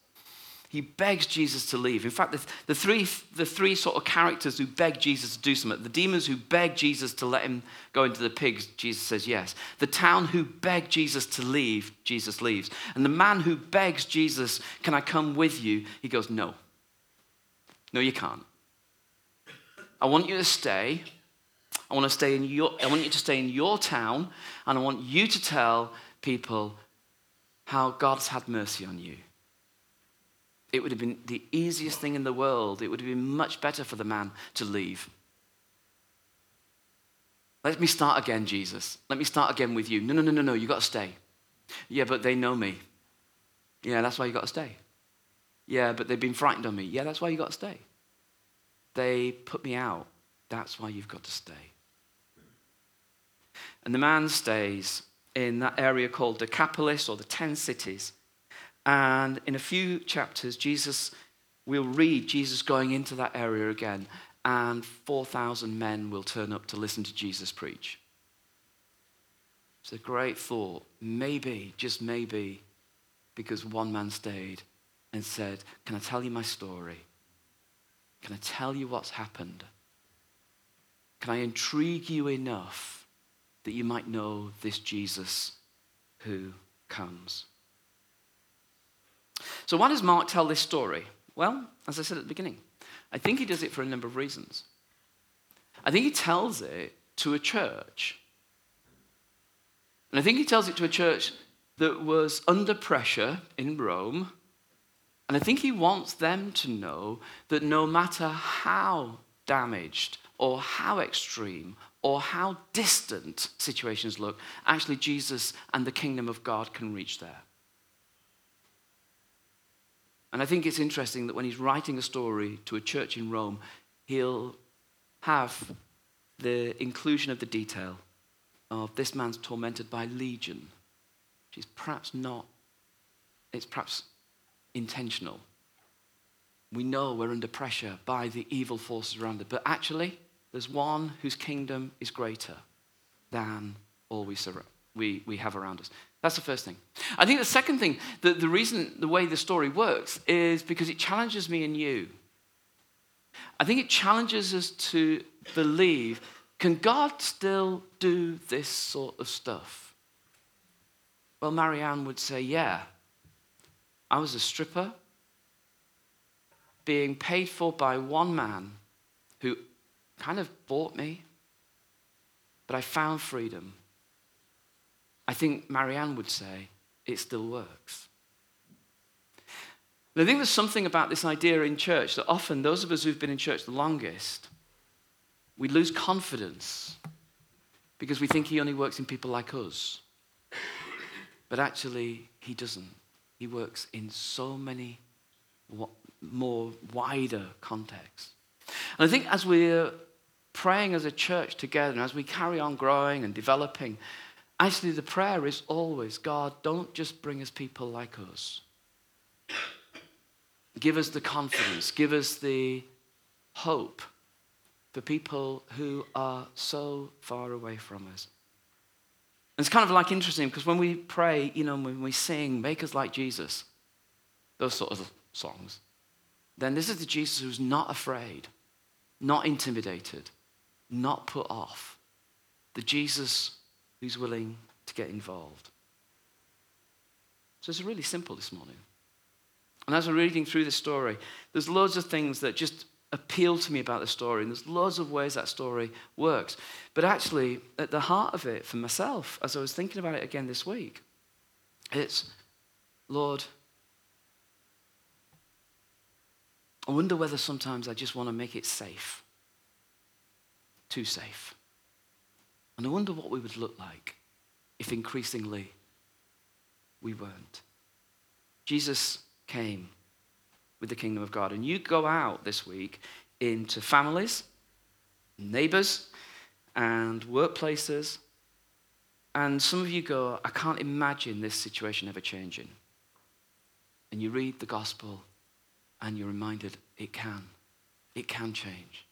He 0.75 0.81
begs 0.81 1.27
Jesus 1.27 1.67
to 1.67 1.79
leave. 1.79 2.05
In 2.05 2.11
fact, 2.11 2.33
the, 2.33 2.45
the, 2.67 2.75
three, 2.75 3.07
the 3.37 3.47
three 3.47 3.77
sort 3.77 3.95
of 3.95 4.05
characters 4.05 4.59
who 4.59 4.67
beg 4.67 4.99
Jesus 4.99 5.37
to 5.37 5.43
do 5.43 5.55
something 5.55 5.81
the 5.81 5.89
demons 5.89 6.27
who 6.27 6.35
beg 6.35 6.75
Jesus 6.75 7.15
to 7.15 7.27
let 7.27 7.43
him 7.43 7.63
go 7.93 8.03
into 8.03 8.21
the 8.21 8.29
pigs, 8.29 8.67
Jesus 8.77 9.01
says 9.01 9.29
yes. 9.29 9.55
The 9.79 9.87
town 9.87 10.27
who 10.27 10.43
begged 10.43 10.91
Jesus 10.91 11.27
to 11.27 11.43
leave, 11.43 11.93
Jesus 12.03 12.43
leaves. 12.43 12.71
And 12.97 13.05
the 13.05 13.09
man 13.09 13.39
who 13.39 13.55
begs 13.55 14.05
Jesus, 14.05 14.61
Can 14.83 14.95
I 14.95 15.01
come 15.01 15.37
with 15.37 15.63
you? 15.63 15.85
He 16.03 16.09
goes, 16.09 16.29
No. 16.29 16.55
No, 17.93 18.01
you 18.01 18.13
can't. 18.13 18.45
I 20.03 20.07
want 20.07 20.29
you 20.29 20.37
to 20.37 20.43
stay. 20.43 21.05
I 21.89 21.95
want, 21.95 22.03
to 22.03 22.11
stay 22.11 22.35
in 22.35 22.43
your, 22.43 22.73
I 22.83 22.89
want 22.89 23.05
you 23.05 23.11
to 23.11 23.19
stay 23.19 23.39
in 23.39 23.49
your 23.49 23.79
town, 23.79 24.29
and 24.67 24.77
I 24.77 24.83
want 24.83 25.03
you 25.03 25.29
to 25.29 25.41
tell 25.41 25.93
people 26.21 26.75
how 27.67 27.93
God's 27.93 28.27
had 28.27 28.49
mercy 28.49 28.85
on 28.85 28.99
you. 28.99 29.19
It 30.75 30.83
would 30.83 30.91
have 30.91 30.99
been 30.99 31.21
the 31.27 31.41
easiest 31.53 32.01
thing 32.01 32.17
in 32.17 32.25
the 32.25 32.33
world. 32.33 32.83
It 32.83 32.89
would 32.89 33.01
have 33.01 33.09
been 33.09 33.29
much 33.29 33.61
better 33.61 33.85
for 33.85 33.95
the 33.95 34.03
man 34.03 34.33
to 34.55 34.65
leave. 34.65 35.09
Let 37.63 37.79
me 37.79 37.87
start 37.87 38.21
again, 38.21 38.45
Jesus. 38.45 38.99
Let 39.09 39.17
me 39.17 39.25
start 39.25 39.53
again 39.53 39.75
with 39.75 39.89
you. 39.89 40.01
No, 40.01 40.13
no, 40.15 40.21
no, 40.21 40.33
no, 40.33 40.43
no. 40.43 40.53
You've 40.53 40.69
got 40.69 40.81
to 40.81 40.85
stay. 40.85 41.11
Yeah, 41.89 42.03
but 42.03 42.25
they 42.25 42.35
know 42.35 42.57
me. 42.57 42.79
Yeah, 43.85 44.03
that's 44.03 44.19
why 44.19 44.27
you 44.27 44.33
got 44.33 44.41
to 44.41 44.49
stay. 44.49 44.77
Yeah, 45.69 45.93
but 45.93 46.09
they've 46.09 46.19
been 46.19 46.35
frightened 46.35 46.67
of 46.67 46.75
me. 46.75 46.83
Yeah, 46.83 47.05
that's 47.05 47.21
why 47.21 47.29
you 47.29 47.39
got 47.39 47.53
to 47.53 47.53
stay. 47.53 47.79
They 48.97 49.31
put 49.31 49.63
me 49.63 49.77
out. 49.77 50.09
That's 50.49 50.81
why 50.81 50.89
you've 50.89 51.07
got 51.07 51.23
to 51.23 51.31
stay. 51.31 51.71
And 53.85 53.95
the 53.95 54.01
man 54.01 54.29
stays 54.29 55.03
in 55.37 55.61
that 55.61 55.79
area 55.79 56.09
called 56.09 56.39
Decapolis 56.39 57.09
or 57.09 57.17
the 57.17 57.23
Ten 57.23 57.55
Cities. 57.55 58.13
And 58.87 59.41
in 59.47 59.55
a 59.55 59.61
few 59.61 59.99
chapters, 59.99 60.57
Jesus, 60.57 61.11
we'll 61.67 61.85
read 61.85 62.27
Jesus 62.29 62.63
going 62.63 62.93
into 62.93 63.15
that 63.17 63.33
area 63.35 63.71
again, 63.71 64.07
and 64.45 64.85
4,000 64.85 65.79
men 65.79 66.11
will 66.11 66.23
turn 66.23 66.53
up 66.53 66.67
to 66.67 66.77
listen 66.77 67.03
to 67.05 67.15
Jesus 67.15 67.51
preach. 67.51 67.99
It's 69.83 69.93
a 69.93 69.99
great 69.99 70.39
thought. 70.39 70.87
Maybe, 71.01 71.75
just 71.77 72.03
maybe, 72.03 72.63
because 73.35 73.65
one 73.65 73.93
man 73.93 74.11
stayed 74.11 74.63
and 75.13 75.25
said, 75.25 75.65
Can 75.85 75.97
I 75.97 75.99
tell 75.99 76.23
you 76.23 76.31
my 76.31 76.43
story? 76.43 77.01
Can 78.23 78.35
I 78.35 78.39
tell 78.41 78.75
you 78.75 78.89
what's 78.89 79.11
happened? 79.11 79.65
Can 81.21 81.35
I 81.35 81.37
intrigue 81.39 82.11
you 82.11 82.29
enough 82.29 83.07
that 83.65 83.73
you 83.73 83.85
might 83.85 84.09
know 84.09 84.51
this 84.63 84.79
Jesus 84.79 85.53
who 86.21 86.53
comes? 86.89 87.47
So, 89.67 89.77
why 89.77 89.89
does 89.89 90.03
Mark 90.03 90.29
tell 90.29 90.47
this 90.47 90.61
story? 90.61 91.07
Well, 91.37 91.69
as 91.89 91.99
I 91.99 92.03
said 92.03 92.19
at 92.19 92.25
the 92.25 92.29
beginning, 92.29 92.59
I 93.13 93.19
think 93.19 93.39
he 93.39 93.45
does 93.45 93.63
it 93.63 93.73
for 93.73 93.83
a 93.83 93.87
number 93.87 94.07
of 94.07 94.17
reasons. 94.17 94.65
I 95.85 95.91
think 95.91 96.05
he 96.05 96.11
tells 96.11 96.63
it 96.63 96.95
to 97.17 97.35
a 97.35 97.39
church. 97.39 98.19
And 100.11 100.21
I 100.21 100.23
think 100.23 100.39
he 100.39 100.45
tells 100.45 100.69
it 100.69 100.77
to 100.77 100.85
a 100.85 100.89
church 100.89 101.33
that 101.79 102.03
was 102.03 102.43
under 102.47 102.75
pressure 102.75 103.41
in 103.59 103.77
Rome. 103.77 104.33
And 105.29 105.37
I 105.37 105.41
think 105.41 105.59
he 105.59 105.73
wants 105.73 106.15
them 106.15 106.53
to 106.53 106.71
know 106.71 107.21
that 107.49 107.63
no 107.63 107.87
matter 107.87 108.29
how 108.29 109.19
damaged 109.47 110.19
or 110.39 110.61
how 110.61 111.01
extreme 111.01 111.77
or 112.03 112.21
how 112.21 112.59
distant 112.73 113.49
situations 113.59 114.19
look, 114.19 114.39
actually 114.67 114.97
Jesus 114.97 115.53
and 115.73 115.87
the 115.87 115.93
kingdom 115.93 116.29
of 116.29 116.45
God 116.45 116.73
can 116.73 116.95
reach 116.95 117.19
there. 117.19 117.43
And 120.35 120.43
I 120.43 120.47
think 120.47 120.67
it's 120.67 120.81
interesting 120.81 121.29
that 121.29 121.37
when 121.37 121.45
he's 121.45 121.61
writing 121.61 121.97
a 121.97 122.03
story 122.03 122.59
to 122.65 122.75
a 122.75 122.81
church 122.81 123.17
in 123.17 123.31
Rome, 123.31 123.61
he'll 124.05 124.57
have 125.21 125.73
the 126.41 126.83
inclusion 126.83 127.31
of 127.31 127.39
the 127.39 127.47
detail 127.47 127.99
of 128.69 128.93
this 128.97 129.15
man's 129.15 129.37
tormented 129.37 129.89
by 129.89 130.07
legion, 130.07 130.71
which 131.49 131.59
is 131.59 131.67
perhaps 131.67 132.13
not, 132.15 132.47
it's 133.53 133.65
perhaps 133.65 134.03
intentional. 134.75 135.39
We 136.73 136.83
know 136.83 137.15
we're 137.15 137.31
under 137.31 137.47
pressure 137.47 138.01
by 138.05 138.27
the 138.27 138.45
evil 138.51 138.77
forces 138.77 139.23
around 139.23 139.41
us, 139.41 139.47
but 139.49 139.63
actually, 139.65 140.19
there's 140.51 140.69
one 140.69 141.13
whose 141.23 141.37
kingdom 141.37 141.93
is 142.01 142.11
greater 142.11 142.57
than 143.31 143.77
all 144.09 144.25
we, 144.25 144.37
we, 144.97 145.23
we 145.27 145.37
have 145.37 145.55
around 145.55 145.81
us. 145.81 145.91
That's 146.25 146.37
the 146.37 146.41
first 146.41 146.65
thing. 146.65 146.79
I 147.19 147.27
think 147.27 147.39
the 147.39 147.45
second 147.45 147.81
thing, 147.81 147.99
the, 148.23 148.33
the 148.33 148.49
reason, 148.49 148.95
the 148.99 149.07
way 149.07 149.27
the 149.27 149.37
story 149.37 149.69
works, 149.69 150.21
is 150.27 150.63
because 150.63 150.89
it 150.89 150.99
challenges 150.99 151.51
me 151.51 151.65
and 151.65 151.77
you. 151.77 152.09
I 153.61 153.65
think 153.65 153.79
it 153.79 153.91
challenges 153.91 154.55
us 154.55 154.71
to 154.71 155.23
believe 155.55 156.23
can 156.59 156.77
God 156.77 157.21
still 157.21 157.83
do 157.99 158.39
this 158.49 158.69
sort 158.69 159.21
of 159.21 159.29
stuff? 159.29 159.95
Well, 161.43 161.51
Marianne 161.51 162.07
would 162.07 162.19
say, 162.19 162.41
yeah. 162.41 162.81
I 164.11 164.17
was 164.19 164.35
a 164.35 164.41
stripper 164.41 164.95
being 166.87 167.17
paid 167.17 167.51
for 167.51 167.71
by 167.71 167.99
one 167.99 168.35
man 168.35 168.73
who 169.43 169.59
kind 170.19 170.39
of 170.39 170.49
bought 170.67 170.97
me, 170.97 171.23
but 172.67 172.77
I 172.77 172.81
found 172.81 173.21
freedom. 173.21 173.75
I 175.27 175.35
think 175.35 175.71
Marianne 175.71 176.17
would 176.17 176.31
say 176.31 176.69
it 177.07 177.19
still 177.19 177.47
works. 177.47 178.09
And 180.15 180.23
I 180.23 180.27
think 180.27 180.39
there's 180.39 180.49
something 180.49 180.87
about 180.87 181.11
this 181.11 181.25
idea 181.25 181.63
in 181.63 181.77
church 181.77 182.15
that 182.17 182.27
often 182.29 182.63
those 182.63 182.85
of 182.85 182.93
us 182.93 183.03
who've 183.03 183.19
been 183.19 183.31
in 183.31 183.39
church 183.39 183.65
the 183.65 183.73
longest, 183.73 184.49
we 185.57 185.69
lose 185.69 185.91
confidence 185.91 186.97
because 187.99 188.21
we 188.21 188.27
think 188.27 188.47
he 188.47 188.61
only 188.61 188.75
works 188.75 188.99
in 188.99 189.07
people 189.07 189.31
like 189.31 189.55
us. 189.55 190.01
But 191.49 191.59
actually, 191.59 192.29
he 192.41 192.55
doesn't. 192.55 192.91
He 193.39 193.47
works 193.47 193.87
in 193.93 194.11
so 194.11 194.57
many 194.57 195.01
more 196.21 196.73
wider 196.93 197.47
contexts. 197.61 198.31
And 198.99 199.09
I 199.09 199.11
think 199.11 199.31
as 199.33 199.45
we're 199.45 199.91
praying 200.53 200.95
as 200.95 201.05
a 201.05 201.11
church 201.11 201.57
together 201.57 201.93
and 201.93 202.01
as 202.01 202.15
we 202.15 202.23
carry 202.23 202.61
on 202.61 202.77
growing 202.77 203.25
and 203.25 203.35
developing, 203.35 203.99
Actually, 204.61 204.93
the 204.93 205.03
prayer 205.03 205.47
is 205.47 205.63
always 205.67 206.19
God, 206.19 206.53
don't 206.63 206.93
just 206.95 207.23
bring 207.23 207.43
us 207.43 207.51
people 207.51 207.89
like 207.89 208.19
us. 208.19 208.61
Give 210.79 210.97
us 210.97 211.09
the 211.09 211.21
confidence, 211.21 211.91
give 211.91 212.13
us 212.13 212.37
the 212.37 212.85
hope 213.53 214.03
for 214.93 215.01
people 215.01 215.65
who 215.77 216.05
are 216.15 216.47
so 216.55 217.11
far 217.21 217.53
away 217.53 217.77
from 217.77 218.09
us. 218.13 218.29
It's 219.59 219.69
kind 219.69 219.85
of 219.85 219.91
like 219.91 220.11
interesting 220.11 220.49
because 220.49 220.67
when 220.67 220.79
we 220.79 220.95
pray, 220.95 221.53
you 221.55 221.65
know, 221.65 221.77
when 221.77 222.03
we 222.03 222.13
sing, 222.13 222.61
make 222.61 222.83
us 222.83 222.95
like 222.95 223.13
Jesus, 223.13 223.65
those 224.59 224.75
sort 224.75 224.93
of 224.93 225.13
songs, 225.33 225.81
then 226.59 226.75
this 226.75 226.89
is 226.89 226.99
the 226.99 227.07
Jesus 227.07 227.41
who's 227.41 227.61
not 227.61 227.91
afraid, 227.91 228.49
not 229.21 229.47
intimidated, 229.47 230.31
not 230.91 231.27
put 231.27 231.47
off. 231.49 231.99
The 232.75 232.83
Jesus 232.83 233.53
who's 234.05 234.19
willing 234.19 234.59
to 234.85 234.95
get 234.95 235.09
involved. 235.09 235.71
So 237.63 237.71
it's 237.71 237.81
really 237.81 238.03
simple 238.03 238.37
this 238.37 238.53
morning. 238.53 238.77
And 239.87 239.97
as 239.97 240.07
I'm 240.07 240.15
reading 240.15 240.45
through 240.45 240.67
the 240.67 240.71
story, 240.71 241.17
there's 241.53 241.71
loads 241.71 241.97
of 241.97 242.05
things 242.05 242.41
that 242.41 242.55
just 242.55 242.85
appeal 243.13 243.57
to 243.57 243.73
me 243.73 243.81
about 243.81 244.03
the 244.03 244.07
story, 244.07 244.43
and 244.43 244.51
there's 244.51 244.67
loads 244.67 244.99
of 244.99 245.11
ways 245.11 245.35
that 245.35 245.49
story 245.49 245.91
works. 246.19 246.59
But 246.93 247.05
actually, 247.05 247.61
at 247.79 247.91
the 247.91 248.01
heart 248.01 248.35
of 248.35 248.45
it, 248.45 248.67
for 248.67 248.77
myself, 248.77 249.39
as 249.41 249.57
I 249.57 249.61
was 249.61 249.73
thinking 249.73 250.01
about 250.01 250.17
it 250.17 250.23
again 250.23 250.47
this 250.47 250.67
week, 250.67 251.03
it's, 251.91 252.31
Lord, 253.09 253.43
I 256.87 256.93
wonder 256.93 257.17
whether 257.17 257.39
sometimes 257.39 257.89
I 257.89 257.95
just 257.95 258.15
want 258.15 258.29
to 258.29 258.35
make 258.35 258.55
it 258.55 258.67
safe. 258.67 259.25
Too 260.91 261.07
safe. 261.07 261.55
And 262.77 262.87
I 262.87 262.91
wonder 262.91 263.13
what 263.13 263.31
we 263.31 263.41
would 263.41 263.57
look 263.57 263.79
like 263.79 264.17
if 264.79 264.93
increasingly 264.93 265.73
we 267.01 267.15
weren't. 267.15 267.63
Jesus 268.67 269.19
came 269.47 269.89
with 270.81 270.89
the 270.91 270.97
kingdom 270.97 271.23
of 271.23 271.31
God. 271.31 271.53
And 271.53 271.65
you 271.65 271.79
go 271.79 272.07
out 272.07 272.45
this 272.45 272.67
week 272.67 273.01
into 273.41 273.81
families, 273.81 274.45
neighbors, 275.39 276.09
and 276.75 277.25
workplaces. 277.27 278.19
And 279.35 279.61
some 279.61 279.81
of 279.81 279.91
you 279.91 280.03
go, 280.03 280.41
I 280.45 280.51
can't 280.51 280.81
imagine 280.81 281.41
this 281.41 281.55
situation 281.55 282.09
ever 282.09 282.21
changing. 282.21 282.69
And 284.13 284.23
you 284.23 284.31
read 284.31 284.61
the 284.61 284.67
gospel 284.67 285.23
and 286.01 286.19
you're 286.19 286.29
reminded 286.29 286.77
it 286.97 287.13
can. 287.13 287.45
It 288.15 288.29
can 288.29 288.53
change. 288.53 289.07